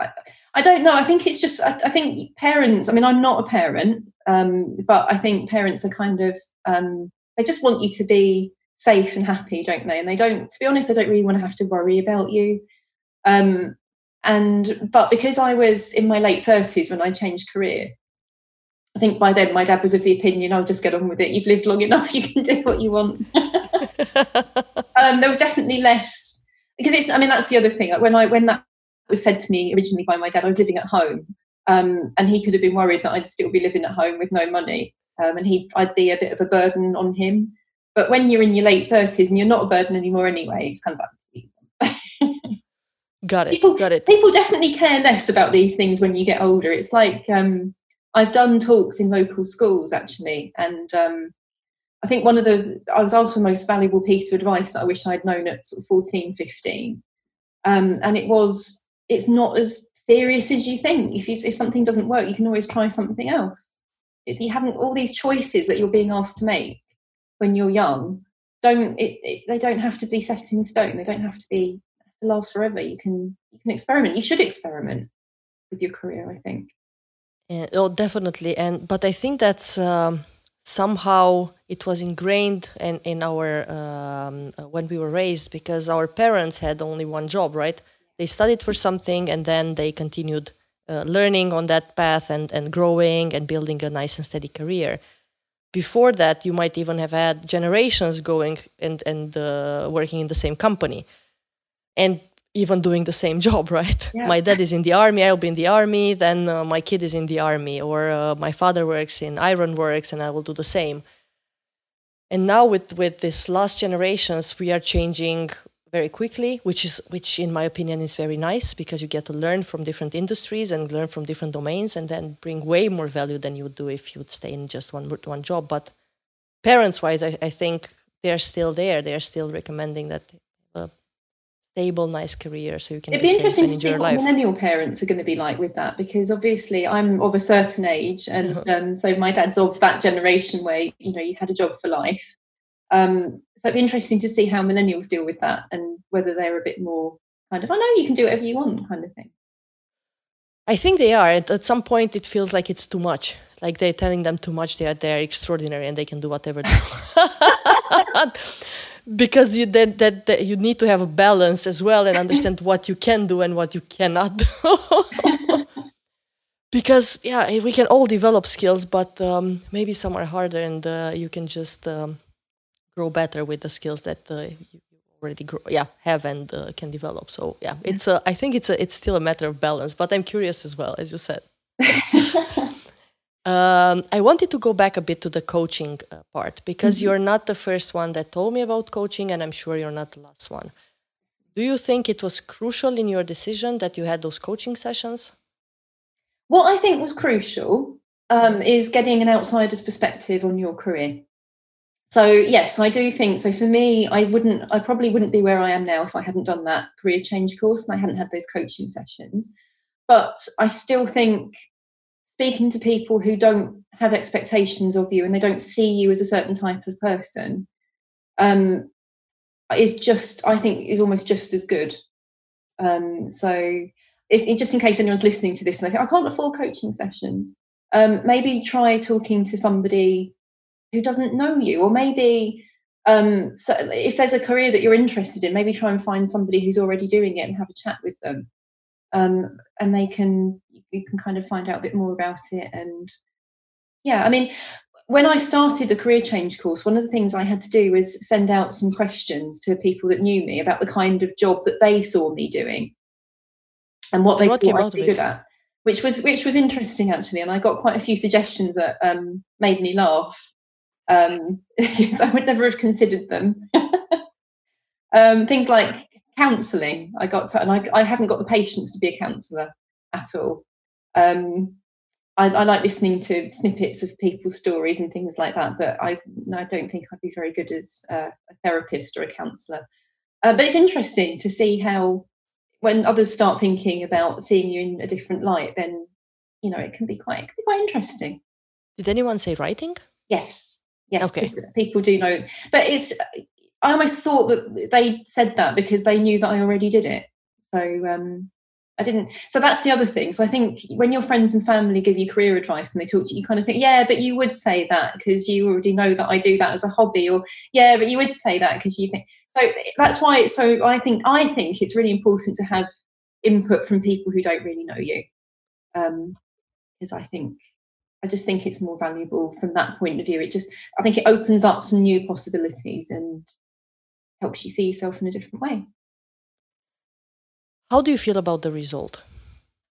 I, 0.00 0.10
I 0.54 0.62
don't 0.62 0.82
know. 0.82 0.94
I 0.94 1.04
think 1.04 1.26
it's 1.26 1.40
just, 1.40 1.60
I, 1.60 1.80
I, 1.84 1.90
think 1.90 2.36
parents, 2.36 2.88
I 2.88 2.92
mean, 2.92 3.04
I'm 3.04 3.22
not 3.22 3.44
a 3.44 3.48
parent, 3.48 4.04
um, 4.26 4.76
but 4.86 5.12
I 5.12 5.16
think 5.16 5.50
parents 5.50 5.84
are 5.84 5.90
kind 5.90 6.20
of, 6.20 6.38
um, 6.66 7.10
they 7.36 7.44
just 7.44 7.62
want 7.62 7.82
you 7.82 7.88
to 7.90 8.04
be 8.04 8.52
safe 8.76 9.16
and 9.16 9.24
happy, 9.24 9.62
don't 9.62 9.86
they? 9.86 9.98
And 9.98 10.08
they 10.08 10.16
don't, 10.16 10.50
to 10.50 10.58
be 10.58 10.66
honest, 10.66 10.88
they 10.88 10.94
don't 10.94 11.08
really 11.08 11.24
want 11.24 11.36
to 11.36 11.42
have 11.42 11.56
to 11.56 11.64
worry 11.64 11.98
about 11.98 12.30
you. 12.30 12.60
Um, 13.24 13.76
and, 14.24 14.88
but 14.90 15.10
because 15.10 15.38
I 15.38 15.54
was 15.54 15.92
in 15.92 16.08
my 16.08 16.18
late 16.18 16.44
30s 16.44 16.90
when 16.90 17.02
I 17.02 17.10
changed 17.10 17.52
career, 17.52 17.90
I 18.96 19.00
think 19.00 19.18
by 19.18 19.32
then 19.32 19.54
my 19.54 19.64
dad 19.64 19.82
was 19.82 19.94
of 19.94 20.02
the 20.02 20.18
opinion, 20.18 20.52
I'll 20.52 20.64
just 20.64 20.82
get 20.82 20.94
on 20.94 21.08
with 21.08 21.20
it. 21.20 21.30
You've 21.30 21.46
lived 21.46 21.66
long 21.66 21.80
enough, 21.82 22.14
you 22.16 22.22
can 22.22 22.42
do 22.42 22.62
what 22.62 22.80
you 22.80 22.90
want. 22.90 23.20
um, 24.96 25.20
there 25.20 25.28
was 25.28 25.38
definitely 25.38 25.80
less 25.80 26.44
because 26.76 26.94
it's, 26.94 27.10
I 27.10 27.18
mean, 27.18 27.28
that's 27.28 27.48
the 27.48 27.56
other 27.56 27.70
thing. 27.70 27.90
Like 27.90 28.00
when 28.00 28.14
I, 28.14 28.26
when 28.26 28.46
that 28.46 28.64
was 29.08 29.22
said 29.22 29.38
to 29.40 29.50
me 29.50 29.74
originally 29.74 30.04
by 30.04 30.16
my 30.16 30.28
dad. 30.28 30.44
I 30.44 30.48
was 30.48 30.58
living 30.58 30.78
at 30.78 30.86
home, 30.86 31.26
um, 31.66 32.12
and 32.16 32.28
he 32.28 32.42
could 32.42 32.54
have 32.54 32.62
been 32.62 32.74
worried 32.74 33.02
that 33.02 33.12
I'd 33.12 33.28
still 33.28 33.50
be 33.50 33.60
living 33.60 33.84
at 33.84 33.92
home 33.92 34.18
with 34.18 34.30
no 34.32 34.50
money, 34.50 34.94
um, 35.22 35.36
and 35.36 35.46
he 35.46 35.70
I'd 35.76 35.94
be 35.94 36.10
a 36.10 36.18
bit 36.18 36.32
of 36.32 36.40
a 36.40 36.48
burden 36.48 36.96
on 36.96 37.14
him. 37.14 37.52
But 37.94 38.10
when 38.10 38.30
you're 38.30 38.42
in 38.42 38.54
your 38.54 38.64
late 38.64 38.88
thirties 38.88 39.28
and 39.28 39.38
you're 39.38 39.46
not 39.46 39.64
a 39.64 39.68
burden 39.68 39.96
anymore 39.96 40.26
anyway, 40.26 40.68
it's 40.70 40.80
kind 40.80 40.98
of 40.98 41.00
up 41.00 41.10
to 41.18 41.40
you. 41.40 42.58
got 43.26 43.48
it. 43.48 43.50
People, 43.50 43.74
got 43.74 43.92
it. 43.92 44.06
People 44.06 44.30
definitely 44.30 44.74
care 44.74 45.00
less 45.00 45.28
about 45.28 45.52
these 45.52 45.76
things 45.76 46.00
when 46.00 46.14
you 46.14 46.24
get 46.24 46.40
older. 46.40 46.72
It's 46.72 46.92
like 46.92 47.28
um, 47.28 47.74
I've 48.14 48.32
done 48.32 48.58
talks 48.58 49.00
in 49.00 49.10
local 49.10 49.44
schools 49.44 49.92
actually, 49.92 50.52
and 50.56 50.92
um, 50.94 51.30
I 52.02 52.06
think 52.06 52.24
one 52.24 52.38
of 52.38 52.44
the 52.44 52.80
I 52.94 53.02
was 53.02 53.14
asked 53.14 53.34
the 53.34 53.40
most 53.40 53.66
valuable 53.66 54.00
piece 54.00 54.32
of 54.32 54.38
advice 54.38 54.72
that 54.72 54.80
I 54.80 54.84
wish 54.84 55.06
I'd 55.06 55.24
known 55.24 55.48
at 55.48 55.64
sort 55.64 55.80
of 55.80 55.86
14, 55.86 56.34
15. 56.34 57.02
Um, 57.64 57.98
and 58.02 58.16
it 58.16 58.28
was 58.28 58.86
it's 59.08 59.28
not 59.28 59.58
as 59.58 59.88
serious 59.94 60.50
as 60.50 60.66
you 60.66 60.78
think. 60.78 61.16
If 61.16 61.28
you, 61.28 61.36
if 61.44 61.54
something 61.54 61.84
doesn't 61.84 62.08
work, 62.08 62.28
you 62.28 62.34
can 62.34 62.46
always 62.46 62.66
try 62.66 62.88
something 62.88 63.28
else. 63.28 63.80
It's 64.26 64.40
you 64.40 64.52
haven't 64.52 64.76
all 64.76 64.94
these 64.94 65.16
choices 65.16 65.66
that 65.66 65.78
you're 65.78 65.88
being 65.88 66.10
asked 66.10 66.36
to 66.38 66.44
make 66.44 66.82
when 67.38 67.54
you're 67.54 67.70
young. 67.70 68.24
Don't 68.62 68.98
it, 68.98 69.18
it, 69.22 69.44
they 69.48 69.58
don't 69.58 69.78
have 69.78 69.98
to 69.98 70.06
be 70.06 70.20
set 70.20 70.52
in 70.52 70.62
stone. 70.64 70.96
They 70.96 71.04
don't 71.04 71.22
have 71.22 71.38
to 71.38 71.46
be 71.48 71.80
to 72.20 72.28
last 72.28 72.52
forever. 72.52 72.80
You 72.80 72.98
can 72.98 73.36
you 73.52 73.58
can 73.62 73.70
experiment. 73.70 74.16
You 74.16 74.22
should 74.22 74.40
experiment 74.40 75.08
with 75.70 75.80
your 75.80 75.92
career. 75.92 76.30
I 76.30 76.36
think. 76.36 76.70
Yeah, 77.48 77.66
oh, 77.72 77.88
definitely. 77.88 78.56
And 78.56 78.86
but 78.86 79.04
I 79.04 79.12
think 79.12 79.40
that's. 79.40 79.78
Um 79.78 80.24
somehow 80.68 81.50
it 81.66 81.86
was 81.86 82.02
ingrained 82.02 82.68
in, 82.78 83.00
in 83.04 83.22
our 83.22 83.70
um, 83.70 84.52
when 84.70 84.86
we 84.86 84.98
were 84.98 85.08
raised 85.08 85.50
because 85.50 85.88
our 85.88 86.06
parents 86.06 86.58
had 86.58 86.82
only 86.82 87.06
one 87.06 87.26
job 87.26 87.56
right 87.56 87.80
they 88.18 88.26
studied 88.26 88.62
for 88.62 88.72
something 88.72 89.30
and 89.30 89.44
then 89.44 89.76
they 89.76 89.92
continued 89.92 90.52
uh, 90.88 91.04
learning 91.06 91.52
on 91.52 91.66
that 91.66 91.96
path 91.96 92.30
and, 92.30 92.52
and 92.52 92.72
growing 92.72 93.34
and 93.34 93.46
building 93.46 93.82
a 93.84 93.90
nice 93.90 94.18
and 94.18 94.26
steady 94.26 94.48
career. 94.48 94.98
Before 95.72 96.12
that, 96.12 96.44
you 96.46 96.52
might 96.52 96.78
even 96.78 96.98
have 96.98 97.12
had 97.12 97.46
generations 97.46 98.20
going 98.20 98.58
and, 98.78 99.02
and 99.06 99.36
uh, 99.36 99.88
working 99.92 100.20
in 100.20 100.26
the 100.26 100.34
same 100.34 100.56
company 100.56 101.06
and 101.96 102.20
even 102.54 102.80
doing 102.80 103.04
the 103.04 103.12
same 103.12 103.38
job, 103.48 103.70
right? 103.70 104.10
Yeah. 104.14 104.26
My 104.26 104.40
dad 104.40 104.60
is 104.60 104.72
in 104.72 104.82
the 104.82 104.94
army, 104.94 105.22
I'll 105.22 105.36
be 105.36 105.48
in 105.48 105.54
the 105.54 105.66
army, 105.66 106.14
then 106.14 106.48
uh, 106.48 106.64
my 106.64 106.80
kid 106.80 107.02
is 107.02 107.14
in 107.14 107.26
the 107.26 107.40
army, 107.40 107.80
or 107.80 108.10
uh, 108.10 108.34
my 108.36 108.50
father 108.50 108.86
works 108.86 109.22
in 109.22 109.38
ironworks 109.38 110.12
and 110.12 110.22
I 110.22 110.30
will 110.30 110.42
do 110.42 110.54
the 110.54 110.64
same. 110.64 111.02
And 112.30 112.46
now 112.46 112.64
with, 112.64 112.96
with 112.98 113.20
this 113.20 113.48
last 113.48 113.78
generations, 113.78 114.58
we 114.58 114.72
are 114.72 114.80
changing 114.80 115.50
very 115.92 116.08
quickly, 116.08 116.60
which 116.62 116.84
is 116.84 117.00
which 117.10 117.38
in 117.38 117.52
my 117.52 117.64
opinion 117.64 118.00
is 118.00 118.14
very 118.14 118.36
nice 118.36 118.74
because 118.74 119.02
you 119.02 119.08
get 119.08 119.24
to 119.26 119.32
learn 119.32 119.62
from 119.62 119.84
different 119.84 120.14
industries 120.14 120.70
and 120.70 120.92
learn 120.92 121.08
from 121.08 121.24
different 121.24 121.54
domains 121.54 121.96
and 121.96 122.08
then 122.08 122.36
bring 122.40 122.64
way 122.64 122.88
more 122.88 123.06
value 123.06 123.38
than 123.38 123.56
you 123.56 123.64
would 123.64 123.74
do 123.74 123.88
if 123.88 124.14
you 124.14 124.20
would 124.20 124.30
stay 124.30 124.52
in 124.52 124.68
just 124.68 124.92
one 124.92 125.08
one 125.24 125.42
job. 125.42 125.68
But 125.68 125.92
parents 126.62 127.02
wise, 127.02 127.22
I, 127.22 127.38
I 127.40 127.50
think 127.50 127.88
they're 128.22 128.38
still 128.38 128.72
there. 128.72 129.02
They're 129.02 129.20
still 129.20 129.50
recommending 129.50 130.08
that 130.08 130.32
uh, 130.74 130.88
stable, 131.72 132.08
nice 132.08 132.34
career, 132.34 132.78
so 132.78 132.94
you 132.94 133.00
can. 133.00 133.14
It'd 133.14 133.22
be, 133.22 133.28
be 133.28 133.34
interesting 133.36 133.68
to 133.68 133.76
see 133.76 133.90
what 133.92 134.00
life. 134.00 134.16
millennial 134.18 134.52
parents 134.52 135.02
are 135.02 135.06
going 135.06 135.18
to 135.18 135.24
be 135.24 135.36
like 135.36 135.58
with 135.58 135.74
that, 135.74 135.96
because 135.96 136.30
obviously 136.30 136.86
I'm 136.86 137.22
of 137.22 137.34
a 137.34 137.40
certain 137.40 137.84
age, 137.84 138.28
and 138.28 138.58
uh-huh. 138.58 138.76
um, 138.76 138.94
so 138.94 139.14
my 139.16 139.30
dad's 139.30 139.58
of 139.58 139.78
that 139.80 140.00
generation 140.00 140.64
where 140.64 140.90
you 140.98 141.12
know 141.12 141.22
you 141.22 141.36
had 141.38 141.50
a 141.50 141.54
job 141.54 141.72
for 141.80 141.88
life. 141.88 142.37
Um, 142.90 143.42
so 143.56 143.68
it'd 143.68 143.74
be 143.74 143.80
interesting 143.80 144.18
to 144.20 144.28
see 144.28 144.46
how 144.46 144.62
millennials 144.62 145.08
deal 145.08 145.24
with 145.24 145.40
that, 145.40 145.64
and 145.72 145.98
whether 146.10 146.34
they're 146.34 146.60
a 146.60 146.64
bit 146.64 146.80
more 146.80 147.18
kind 147.50 147.64
of, 147.64 147.70
"I 147.70 147.74
oh, 147.74 147.78
know 147.78 148.02
you 148.02 148.06
can 148.06 148.14
do 148.14 148.24
whatever 148.24 148.44
you 148.44 148.56
want," 148.56 148.88
kind 148.88 149.04
of 149.04 149.12
thing. 149.12 149.30
I 150.66 150.76
think 150.76 150.98
they 150.98 151.14
are. 151.14 151.30
At 151.30 151.64
some 151.64 151.82
point, 151.82 152.14
it 152.14 152.26
feels 152.26 152.52
like 152.52 152.68
it's 152.68 152.86
too 152.86 152.98
much. 152.98 153.36
Like 153.62 153.78
they're 153.78 153.94
telling 153.94 154.22
them 154.22 154.38
too 154.38 154.52
much. 154.52 154.78
They 154.78 154.86
are 154.86 154.94
they're 154.94 155.20
extraordinary 155.20 155.86
and 155.86 155.96
they 155.96 156.04
can 156.04 156.20
do 156.20 156.28
whatever 156.28 156.62
they 156.62 156.78
want. 156.90 158.38
because 159.16 159.56
you 159.56 159.66
that, 159.66 159.98
that, 159.98 160.26
that 160.26 160.44
you 160.46 160.56
need 160.56 160.78
to 160.78 160.86
have 160.86 161.00
a 161.00 161.06
balance 161.06 161.66
as 161.66 161.82
well 161.82 162.06
and 162.06 162.16
understand 162.16 162.60
what 162.60 162.88
you 162.88 162.94
can 162.94 163.26
do 163.26 163.40
and 163.40 163.56
what 163.56 163.74
you 163.74 163.80
cannot 163.80 164.36
do. 164.36 165.64
because 166.72 167.18
yeah, 167.22 167.48
we 167.60 167.72
can 167.72 167.86
all 167.86 168.06
develop 168.06 168.46
skills, 168.46 168.84
but 168.84 169.20
um, 169.20 169.60
maybe 169.72 169.94
some 169.94 170.14
are 170.16 170.26
harder, 170.26 170.60
and 170.60 170.86
uh, 170.86 171.12
you 171.14 171.28
can 171.28 171.46
just 171.46 171.88
um, 171.88 172.18
grow 172.98 173.10
better 173.22 173.42
with 173.50 173.60
the 173.66 173.72
skills 173.78 174.00
that 174.08 174.20
uh, 174.30 174.48
you 174.72 174.80
already 175.22 175.44
grow, 175.50 175.62
yeah 175.78 175.86
have 176.10 176.22
and 176.32 176.46
uh, 176.52 176.72
can 176.80 176.90
develop. 176.98 177.26
So 177.36 177.42
yeah 177.66 177.76
it's 177.90 178.06
a, 178.12 178.16
i 178.32 178.34
think 178.38 178.50
it's 178.58 178.70
a, 178.74 178.76
it's 178.82 178.96
still 179.02 179.16
a 179.22 179.24
matter 179.28 179.46
of 179.50 179.54
balance 179.68 179.92
but 180.00 180.08
i'm 180.14 180.24
curious 180.34 180.58
as 180.68 180.72
well 180.80 180.94
as 181.02 181.06
you 181.12 181.20
said. 181.28 181.42
Um, 183.54 183.98
i 184.18 184.20
wanted 184.28 184.48
to 184.54 184.58
go 184.66 184.72
back 184.82 184.94
a 185.02 185.04
bit 185.10 185.18
to 185.24 185.30
the 185.36 185.44
coaching 185.56 185.94
uh, 186.00 186.16
part 186.34 186.56
because 186.70 186.94
mm-hmm. 186.94 187.04
you're 187.04 187.24
not 187.32 187.40
the 187.46 187.58
first 187.66 187.88
one 188.00 188.10
that 188.16 188.26
told 188.36 188.50
me 188.56 188.60
about 188.68 188.84
coaching 188.98 189.26
and 189.32 189.38
i'm 189.42 189.54
sure 189.60 189.74
you're 189.80 189.98
not 190.02 190.10
the 190.14 190.22
last 190.28 190.46
one. 190.58 190.68
Do 191.56 191.62
you 191.70 191.78
think 191.86 192.00
it 192.14 192.20
was 192.26 192.36
crucial 192.54 192.94
in 193.02 193.06
your 193.14 193.24
decision 193.34 193.72
that 193.82 193.92
you 193.98 194.04
had 194.10 194.20
those 194.24 194.38
coaching 194.48 194.76
sessions? 194.86 195.20
What 196.52 196.66
i 196.74 196.76
think 196.82 196.94
was 197.00 197.14
crucial 197.24 197.70
um, 198.36 198.56
is 198.76 198.84
getting 198.96 199.18
an 199.22 199.30
outsider's 199.36 199.84
perspective 199.88 200.40
on 200.48 200.54
your 200.64 200.74
career 200.84 201.10
so 202.10 202.24
yes 202.26 202.78
i 202.78 202.88
do 202.88 203.10
think 203.10 203.38
so 203.38 203.52
for 203.52 203.66
me 203.66 204.06
i 204.08 204.24
wouldn't 204.24 204.70
i 204.72 204.78
probably 204.78 205.10
wouldn't 205.10 205.32
be 205.32 205.42
where 205.42 205.58
i 205.58 205.70
am 205.70 205.84
now 205.84 206.02
if 206.02 206.16
i 206.16 206.22
hadn't 206.22 206.44
done 206.44 206.64
that 206.64 206.88
career 207.00 207.20
change 207.22 207.58
course 207.60 207.86
and 207.86 207.96
i 207.96 208.00
hadn't 208.00 208.16
had 208.16 208.30
those 208.32 208.46
coaching 208.52 208.88
sessions. 208.88 209.52
But 210.06 210.36
i 210.58 210.68
still 210.68 211.06
think 211.06 211.54
speaking 212.28 212.70
to 212.70 212.78
people 212.78 213.18
who 213.18 213.36
don't 213.36 213.84
have 213.92 214.14
expectations 214.14 214.96
of 214.96 215.12
you 215.12 215.24
and 215.24 215.34
they 215.34 215.40
don't 215.40 215.60
see 215.60 215.90
you 215.90 216.10
as 216.10 216.20
a 216.20 216.24
certain 216.24 216.54
type 216.54 216.86
of 216.86 216.98
person 217.00 217.66
um, 218.38 218.90
is 219.76 219.96
just 219.96 220.46
i 220.46 220.56
think 220.56 220.88
is 220.88 221.00
almost 221.00 221.26
just 221.26 221.52
as 221.52 221.64
good. 221.64 221.94
Um, 222.78 223.28
so 223.28 223.86
it's, 224.30 224.58
just 224.60 224.72
in 224.72 224.78
case 224.78 225.00
anyone's 225.00 225.24
listening 225.24 225.54
to 225.56 225.64
this 225.64 225.82
and 225.82 225.86
they 225.86 225.96
think 225.96 226.08
i 226.08 226.10
can't 226.10 226.28
afford 226.28 226.56
coaching 226.56 226.92
sessions. 226.92 227.54
Um, 227.92 228.20
maybe 228.24 228.62
try 228.62 228.98
talking 228.98 229.44
to 229.44 229.56
somebody 229.58 230.34
who 230.92 231.02
doesn't 231.02 231.36
know 231.36 231.58
you 231.58 231.82
or 231.82 231.90
maybe 231.90 232.64
um, 233.06 233.56
so 233.56 233.74
if 233.78 234.18
there's 234.18 234.34
a 234.34 234.40
career 234.40 234.70
that 234.70 234.82
you're 234.82 234.94
interested 234.94 235.42
in 235.42 235.54
maybe 235.54 235.72
try 235.72 235.90
and 235.90 236.02
find 236.02 236.28
somebody 236.28 236.64
who's 236.64 236.78
already 236.78 237.06
doing 237.06 237.36
it 237.36 237.42
and 237.42 237.56
have 237.56 237.70
a 237.70 237.74
chat 237.74 237.98
with 238.02 238.14
them. 238.22 238.48
Um, 239.14 239.56
and 239.80 239.94
they 239.94 240.06
can 240.06 240.60
you 240.90 241.04
can 241.04 241.18
kind 241.18 241.38
of 241.38 241.46
find 241.46 241.68
out 241.68 241.78
a 241.78 241.82
bit 241.82 241.94
more 241.94 242.12
about 242.12 242.40
it 242.52 242.68
and 242.72 243.10
yeah 244.04 244.24
i 244.24 244.28
mean 244.28 244.52
when 245.06 245.26
i 245.26 245.36
started 245.36 245.88
the 245.88 245.96
career 245.96 246.20
change 246.20 246.58
course 246.58 246.84
one 246.84 246.96
of 246.96 247.02
the 247.02 247.10
things 247.10 247.34
i 247.34 247.42
had 247.42 247.60
to 247.60 247.70
do 247.70 247.92
was 247.92 248.26
send 248.26 248.50
out 248.50 248.74
some 248.74 248.90
questions 248.90 249.60
to 249.60 249.76
people 249.76 250.08
that 250.08 250.20
knew 250.20 250.44
me 250.44 250.60
about 250.60 250.80
the 250.80 250.86
kind 250.86 251.22
of 251.22 251.36
job 251.36 251.62
that 251.64 251.78
they 251.80 252.02
saw 252.02 252.32
me 252.34 252.48
doing 252.48 252.94
and 254.12 254.24
what 254.24 254.38
they 254.38 254.48
what 254.48 254.60
thought 254.60 254.80
i'd 254.80 254.92
be 254.92 255.06
good 255.06 255.18
at 255.18 255.44
which 255.82 256.02
was 256.02 256.22
which 256.22 256.44
was 256.44 256.54
interesting 256.54 257.10
actually 257.10 257.40
and 257.40 257.50
i 257.50 257.58
got 257.58 257.80
quite 257.80 257.96
a 257.96 258.00
few 258.00 258.16
suggestions 258.16 258.76
that 258.76 258.96
um, 259.02 259.42
made 259.60 259.80
me 259.80 259.94
laugh 259.94 260.52
um, 261.08 261.60
I 261.80 262.30
would 262.32 262.46
never 262.46 262.64
have 262.64 262.78
considered 262.78 263.28
them. 263.28 263.68
um, 265.16 265.46
things 265.46 265.68
like 265.68 265.94
counselling, 266.36 267.12
I 267.18 267.26
got 267.26 267.48
to, 267.48 267.60
and 267.60 267.72
I, 267.72 267.84
I, 267.92 268.02
haven't 268.02 268.28
got 268.28 268.38
the 268.38 268.44
patience 268.44 268.92
to 268.92 268.98
be 268.98 269.08
a 269.08 269.18
counsellor 269.18 269.74
at 270.12 270.26
all. 270.34 270.64
Um, 271.14 271.74
I, 272.36 272.48
I, 272.48 272.62
like 272.62 272.82
listening 272.82 273.18
to 273.20 273.52
snippets 273.52 274.02
of 274.02 274.16
people's 274.18 274.56
stories 274.56 275.00
and 275.00 275.12
things 275.12 275.36
like 275.38 275.56
that, 275.56 275.78
but 275.78 275.96
I, 276.00 276.20
I 276.54 276.64
don't 276.64 276.90
think 276.90 277.06
I'd 277.12 277.20
be 277.20 277.32
very 277.34 277.52
good 277.52 277.72
as 277.72 278.04
a, 278.10 278.14
a 278.16 278.54
therapist 278.62 279.16
or 279.16 279.22
a 279.22 279.30
counsellor. 279.30 279.88
Uh, 280.44 280.52
but 280.52 280.64
it's 280.64 280.76
interesting 280.76 281.38
to 281.38 281.50
see 281.50 281.78
how, 281.78 282.26
when 282.80 283.04
others 283.04 283.32
start 283.32 283.58
thinking 283.58 284.04
about 284.04 284.42
seeing 284.42 284.70
you 284.70 284.80
in 284.80 285.00
a 285.00 285.06
different 285.06 285.42
light, 285.42 285.74
then 285.76 286.06
you 286.62 286.70
know 286.70 286.78
it 286.78 286.92
can 286.92 287.06
be 287.06 287.16
quite, 287.16 287.48
can 287.48 287.54
be 287.56 287.64
quite 287.64 287.80
interesting. 287.80 288.40
Did 288.96 289.08
anyone 289.08 289.38
say 289.38 289.54
writing? 289.54 289.96
Yes, 290.28 290.84
Yes, 291.10 291.28
okay. 291.28 291.52
people 291.74 292.00
do 292.00 292.18
know. 292.18 292.44
But 292.72 292.86
it's 292.86 293.12
I 293.82 293.92
almost 293.92 294.18
thought 294.20 294.48
that 294.48 294.90
they 294.90 295.22
said 295.24 295.56
that 295.56 295.74
because 295.74 296.04
they 296.04 296.18
knew 296.18 296.38
that 296.40 296.50
I 296.50 296.60
already 296.60 296.90
did 296.90 297.04
it. 297.04 297.26
So 297.72 297.80
um 298.08 298.50
I 298.98 299.04
didn't. 299.04 299.30
So 299.48 299.60
that's 299.60 299.84
the 299.84 299.92
other 299.92 300.06
thing. 300.06 300.32
So 300.32 300.42
I 300.42 300.48
think 300.48 300.80
when 300.90 301.12
your 301.12 301.22
friends 301.22 301.54
and 301.54 301.64
family 301.64 302.00
give 302.00 302.18
you 302.18 302.28
career 302.28 302.56
advice 302.56 302.92
and 302.92 303.00
they 303.00 303.06
talk 303.06 303.28
to 303.28 303.34
you, 303.34 303.40
you 303.40 303.46
kind 303.46 303.60
of 303.60 303.64
think, 303.64 303.78
yeah, 303.78 304.04
but 304.04 304.20
you 304.20 304.34
would 304.34 304.56
say 304.56 304.88
that 304.90 305.14
because 305.16 305.48
you 305.48 305.68
already 305.68 305.92
know 305.92 306.14
that 306.14 306.28
I 306.28 306.38
do 306.38 306.58
that 306.58 306.72
as 306.72 306.82
a 306.82 306.88
hobby, 306.88 307.28
or 307.28 307.44
yeah, 307.72 307.96
but 307.96 308.10
you 308.10 308.18
would 308.18 308.32
say 308.32 308.58
that 308.58 308.74
because 308.74 308.98
you 308.98 309.08
think. 309.08 309.26
So 309.56 309.70
that's 309.96 310.20
why 310.20 310.46
so. 310.46 310.84
I 310.84 310.98
think 310.98 311.22
I 311.24 311.46
think 311.46 311.80
it's 311.80 311.94
really 311.94 312.10
important 312.10 312.56
to 312.56 312.64
have 312.64 312.88
input 313.44 313.86
from 313.86 314.00
people 314.00 314.32
who 314.32 314.42
don't 314.42 314.64
really 314.64 314.84
know 314.84 314.96
you, 314.96 315.22
because 315.94 317.12
um, 317.12 317.18
I 317.18 317.22
think 317.22 317.56
I 318.24 318.26
just 318.26 318.44
think 318.44 318.66
it's 318.66 318.80
more 318.80 318.98
valuable 318.98 319.52
from 319.60 319.74
that 319.74 319.98
point 319.98 320.20
of 320.20 320.26
view. 320.26 320.40
It 320.40 320.50
just, 320.50 320.72
I 320.98 321.02
think 321.02 321.16
it 321.16 321.26
opens 321.26 321.64
up 321.64 321.84
some 321.84 322.02
new 322.02 322.26
possibilities 322.26 323.10
and 323.10 323.46
helps 324.40 324.64
you 324.64 324.70
see 324.70 324.86
yourself 324.86 325.20
in 325.20 325.28
a 325.28 325.30
different 325.30 325.62
way. 325.62 325.86
How 327.90 328.02
do 328.02 328.10
you 328.10 328.18
feel 328.18 328.36
about 328.36 328.62
the 328.62 328.72
result? 328.72 329.22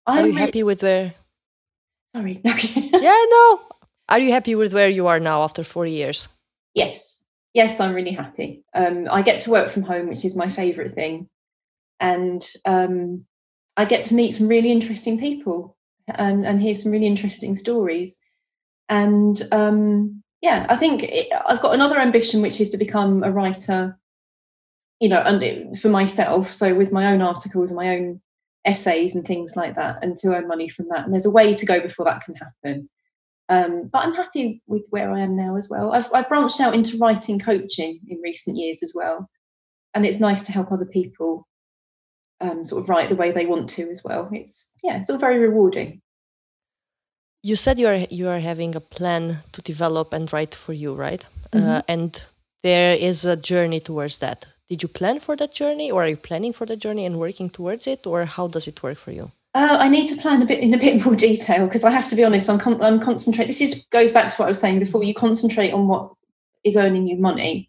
I'm 0.05 0.25
Are 0.25 0.27
you 0.27 0.33
happy 0.33 0.63
with 0.63 0.83
where? 0.83 1.15
Sorry. 2.15 2.41
yeah, 2.43 3.25
no. 3.29 3.61
Are 4.09 4.19
you 4.19 4.31
happy 4.31 4.55
with 4.55 4.73
where 4.73 4.89
you 4.89 5.07
are 5.07 5.19
now 5.19 5.43
after 5.43 5.63
four 5.63 5.85
years? 5.85 6.29
Yes. 6.73 7.25
Yes, 7.53 7.79
I'm 7.79 7.93
really 7.93 8.11
happy. 8.11 8.63
Um, 8.75 9.07
I 9.09 9.21
get 9.21 9.39
to 9.41 9.51
work 9.51 9.69
from 9.69 9.83
home, 9.83 10.07
which 10.07 10.25
is 10.25 10.35
my 10.35 10.49
favourite 10.49 10.93
thing. 10.93 11.27
And 11.99 12.45
um, 12.65 13.25
I 13.77 13.85
get 13.85 14.05
to 14.05 14.13
meet 14.13 14.35
some 14.35 14.47
really 14.47 14.71
interesting 14.71 15.19
people 15.19 15.76
and, 16.07 16.45
and 16.45 16.61
hear 16.61 16.75
some 16.75 16.91
really 16.91 17.07
interesting 17.07 17.55
stories. 17.55 18.19
And 18.89 19.41
um, 19.51 20.23
yeah, 20.41 20.65
I 20.69 20.75
think 20.75 21.03
it, 21.03 21.27
I've 21.45 21.61
got 21.61 21.73
another 21.73 21.99
ambition, 21.99 22.41
which 22.41 22.61
is 22.61 22.69
to 22.69 22.77
become 22.77 23.23
a 23.23 23.31
writer, 23.31 23.97
you 24.99 25.09
know, 25.09 25.19
and 25.19 25.77
for 25.79 25.89
myself. 25.89 26.51
So 26.51 26.73
with 26.73 26.91
my 26.91 27.07
own 27.11 27.21
articles 27.21 27.71
and 27.71 27.77
my 27.77 27.89
own 27.95 28.21
essays 28.65 29.15
and 29.15 29.25
things 29.25 29.55
like 29.55 29.75
that, 29.75 30.03
and 30.03 30.15
to 30.17 30.35
earn 30.35 30.47
money 30.47 30.67
from 30.67 30.87
that. 30.89 31.05
And 31.05 31.13
there's 31.13 31.25
a 31.25 31.31
way 31.31 31.53
to 31.53 31.65
go 31.65 31.79
before 31.79 32.05
that 32.05 32.23
can 32.23 32.35
happen. 32.35 32.89
Um, 33.49 33.89
but 33.91 33.99
I'm 33.99 34.13
happy 34.13 34.61
with 34.67 34.85
where 34.89 35.11
I 35.11 35.21
am 35.21 35.37
now 35.37 35.55
as 35.55 35.69
well. 35.69 35.93
I've, 35.93 36.09
I've 36.13 36.27
branched 36.27 36.59
out 36.59 36.75
into 36.75 36.97
writing 36.97 37.39
coaching 37.39 37.99
in 38.07 38.19
recent 38.21 38.57
years 38.57 38.83
as 38.83 38.91
well. 38.93 39.29
And 39.93 40.05
it's 40.05 40.19
nice 40.19 40.41
to 40.43 40.51
help 40.51 40.71
other 40.71 40.85
people 40.85 41.47
um, 42.41 42.63
sort 42.63 42.83
of 42.83 42.89
write 42.89 43.09
the 43.09 43.15
way 43.15 43.31
they 43.31 43.45
want 43.45 43.69
to 43.71 43.89
as 43.89 44.03
well. 44.03 44.29
It's 44.31 44.73
yeah, 44.83 44.97
it's 44.97 45.09
all 45.09 45.17
very 45.17 45.39
rewarding. 45.39 46.01
You 47.43 47.55
said 47.55 47.79
you 47.79 47.87
are 47.87 48.05
you 48.09 48.27
are 48.29 48.39
having 48.39 48.75
a 48.75 48.81
plan 48.81 49.37
to 49.51 49.61
develop 49.61 50.13
and 50.13 50.31
write 50.31 50.55
for 50.55 50.73
you, 50.73 50.93
right? 50.93 51.25
Uh, 51.53 51.57
mm-hmm. 51.57 51.67
Uh, 51.67 51.81
and 51.87 52.23
there 52.63 52.95
is 52.95 53.25
a 53.25 53.35
journey 53.35 53.79
towards 53.79 54.19
that. 54.19 54.45
Did 54.67 54.83
you 54.83 54.89
plan 54.89 55.19
for 55.19 55.35
that 55.37 55.53
journey, 55.53 55.89
or 55.89 56.03
are 56.03 56.09
you 56.09 56.17
planning 56.17 56.51
for 56.51 56.65
the 56.65 56.75
journey 56.75 57.05
and 57.05 57.17
working 57.17 57.49
towards 57.49 57.87
it, 57.87 58.05
or 58.05 58.25
how 58.25 58.47
does 58.47 58.67
it 58.67 58.83
work 58.83 58.97
for 58.97 59.11
you? 59.11 59.31
Uh, 59.53 59.77
I 59.79 59.87
need 59.87 60.07
to 60.07 60.17
plan 60.17 60.41
a 60.41 60.45
bit 60.45 60.59
in 60.59 60.73
a 60.73 60.77
bit 60.77 61.03
more 61.05 61.15
detail 61.15 61.65
because 61.65 61.83
I 61.83 61.91
have 61.91 62.07
to 62.09 62.15
be 62.15 62.23
honest. 62.23 62.49
I'm, 62.49 62.59
con- 62.59 62.81
I'm 62.81 62.99
concentrate. 62.99 63.45
This 63.47 63.61
is 63.61 63.85
goes 63.91 64.11
back 64.11 64.29
to 64.29 64.35
what 64.35 64.45
I 64.45 64.49
was 64.49 64.59
saying 64.59 64.79
before. 64.79 65.03
You 65.03 65.13
concentrate 65.13 65.71
on 65.71 65.87
what 65.87 66.11
is 66.63 66.75
earning 66.75 67.07
you 67.07 67.17
money. 67.17 67.67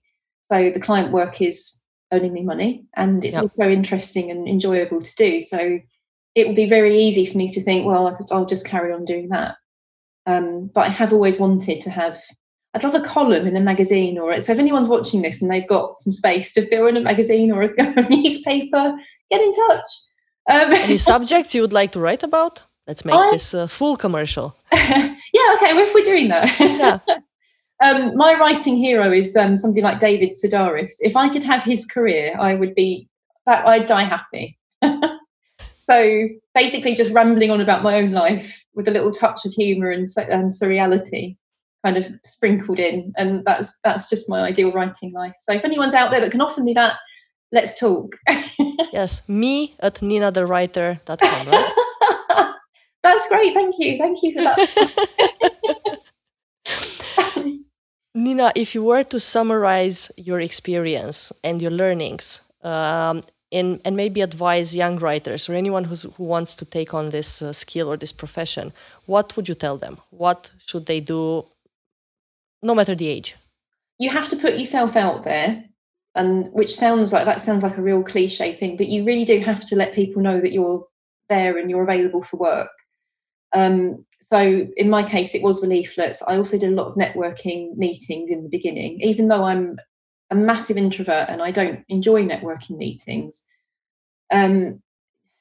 So 0.51 0.71
the 0.71 0.81
client 0.81 1.13
work 1.13 1.41
is 1.41 1.83
earning 2.13 2.33
me 2.33 2.43
money 2.43 2.85
and 2.97 3.25
it's 3.25 3.35
yep. 3.35 3.45
also 3.45 3.69
interesting 3.69 4.31
and 4.31 4.49
enjoyable 4.49 5.01
to 5.01 5.15
do. 5.17 5.41
So 5.41 5.81
it 6.39 6.47
would 6.47 6.57
be 6.57 6.67
very 6.67 6.99
easy 6.99 7.27
for 7.27 7.37
me 7.37 7.49
to 7.49 7.61
think 7.61 7.85
well 7.85 8.17
i'll 8.31 8.47
just 8.47 8.67
carry 8.67 8.93
on 8.93 9.05
doing 9.05 9.29
that. 9.31 9.57
Um, 10.27 10.71
but 10.75 10.83
i 10.83 10.89
have 10.89 11.13
always 11.13 11.39
wanted 11.39 11.81
to 11.81 11.91
have 11.91 12.21
i'd 12.75 12.85
love 12.85 12.95
a 12.95 13.01
column 13.01 13.47
in 13.47 13.57
a 13.57 13.61
magazine 13.61 14.19
or 14.19 14.41
so 14.43 14.53
if 14.53 14.59
anyone's 14.59 14.89
watching 14.89 15.23
this 15.23 15.41
and 15.41 15.51
they've 15.51 15.67
got 15.67 15.99
some 15.99 16.13
space 16.13 16.53
to 16.53 16.67
fill 16.67 16.87
in 16.87 16.99
a 16.99 17.01
magazine 17.01 17.51
or 17.51 17.63
a, 17.63 17.71
a 17.79 18.09
newspaper 18.09 18.95
get 19.31 19.41
in 19.41 19.53
touch. 19.53 19.89
Um, 20.51 20.73
any 20.73 20.97
subjects 21.13 21.55
you 21.55 21.63
would 21.63 21.73
like 21.73 21.93
to 21.93 22.01
write 22.01 22.23
about? 22.23 22.63
Let's 22.87 23.05
make 23.05 23.15
I, 23.15 23.31
this 23.31 23.53
a 23.53 23.69
full 23.69 23.97
commercial. 23.97 24.57
Yeah 25.31 25.55
okay 25.57 25.75
well, 25.75 25.85
if 25.85 25.95
we're 25.95 26.03
doing 26.03 26.29
that. 26.29 26.59
Yeah 26.59 27.19
um, 27.85 28.17
my 28.17 28.35
writing 28.35 28.77
hero 28.77 29.13
is 29.13 29.37
um, 29.37 29.57
somebody 29.57 29.83
like 29.83 29.99
David 29.99 30.31
Sedaris. 30.31 30.95
If 31.01 31.17
I 31.17 31.29
could 31.29 31.45
have 31.45 31.63
his 31.63 31.85
career, 31.85 32.37
I 32.39 32.55
would 32.55 32.75
be 32.75 33.09
that 33.47 33.67
I'd 33.67 33.87
die 33.87 34.05
happy. 34.05 34.59
so 35.89 36.29
basically, 36.55 36.95
just 36.95 37.13
rambling 37.13 37.51
on 37.51 37.61
about 37.61 37.83
my 37.83 37.97
own 37.97 38.13
life 38.13 38.65
with 38.75 38.89
a 38.89 38.91
little 38.91 39.13
touch 39.13 39.45
of 39.45 39.53
humour 39.53 39.91
and 39.91 40.05
um, 40.31 40.49
surreality 40.49 41.37
kind 41.85 41.97
of 41.97 42.07
sprinkled 42.25 42.81
in, 42.81 43.13
and 43.17 43.45
that's 43.45 43.79
that's 43.85 44.09
just 44.09 44.29
my 44.29 44.41
ideal 44.41 44.73
writing 44.73 45.13
life. 45.13 45.35
So 45.39 45.53
if 45.53 45.65
anyone's 45.65 45.95
out 45.95 46.11
there 46.11 46.21
that 46.21 46.31
can 46.31 46.41
offer 46.41 46.63
me 46.63 46.75
that, 46.75 46.97
let's 47.53 47.79
talk. 47.79 48.17
yes, 48.93 49.23
me 49.29 49.77
at 49.81 49.97
ninathewriter.com, 49.97 51.49
right? 51.49 52.55
that's 53.03 53.29
great. 53.29 53.55
Thank 53.55 53.77
you. 53.79 53.99
Thank 53.99 54.19
you 54.23 54.33
for 54.33 54.43
that. 54.43 55.99
Nina, 58.19 58.51
if 58.57 58.75
you 58.75 58.83
were 58.83 59.05
to 59.05 59.21
summarize 59.21 60.11
your 60.17 60.41
experience 60.41 61.33
and 61.45 61.63
your 61.63 61.71
learnings, 61.71 62.43
um, 62.65 63.23
in, 63.53 63.81
and 63.85 63.97
maybe 63.97 64.21
advise 64.23 64.75
young 64.75 64.99
writers 64.99 65.49
or 65.49 65.55
anyone 65.55 65.85
who's, 65.85 66.03
who 66.03 66.25
wants 66.25 66.57
to 66.57 66.65
take 66.65 66.93
on 66.93 67.11
this 67.11 67.41
uh, 67.41 67.53
skill 67.53 67.89
or 67.89 67.97
this 67.97 68.11
profession, 68.11 68.73
what 69.07 69.37
would 69.37 69.49
you 69.49 69.55
tell 69.55 69.77
them? 69.77 69.99
What 70.11 70.51
should 70.67 70.87
they 70.87 70.99
do, 70.99 71.47
no 72.61 72.75
matter 72.75 72.97
the 72.97 73.07
age? 73.07 73.37
You 74.01 74.11
have 74.11 74.29
to 74.31 74.37
put 74.37 74.59
yourself 74.59 74.97
out 74.97 75.23
there, 75.23 75.65
and 76.17 76.53
which 76.53 76.75
sounds 76.75 77.13
like 77.13 77.25
that 77.25 77.41
sounds 77.41 77.63
like 77.63 77.79
a 77.79 77.83
real 77.83 78.03
cliche 78.03 78.53
thing, 78.53 78.77
but 78.77 78.89
you 78.89 79.05
really 79.05 79.25
do 79.25 79.39
have 79.39 79.65
to 79.67 79.77
let 79.77 79.95
people 79.95 80.23
know 80.23 80.41
that 80.41 80.53
you're 80.53 80.85
there 81.29 81.57
and 81.57 81.71
you're 81.71 81.85
available 81.85 82.25
for 82.25 82.37
work. 82.39 82.71
Um, 83.53 84.05
so 84.21 84.69
in 84.77 84.91
my 84.91 85.03
case, 85.03 85.35
it 85.35 85.43
was 85.43 85.61
the 85.61 85.67
leaflets. 85.67 86.23
I 86.23 86.37
also 86.37 86.59
did 86.59 86.71
a 86.71 86.75
lot 86.75 86.89
of 86.89 86.95
networking 86.95 87.77
meetings 87.77 88.31
in 88.31 88.43
the 88.43 88.49
beginning, 88.49 89.01
even 89.01 89.29
though 89.29 89.45
I'm 89.45 89.79
a 90.31 90.35
massive 90.35 90.77
introvert 90.77 91.29
and 91.29 91.43
I 91.43 91.51
don't 91.51 91.85
enjoy 91.89 92.25
networking 92.25 92.77
meetings. 92.77 93.45
Um, 94.31 94.83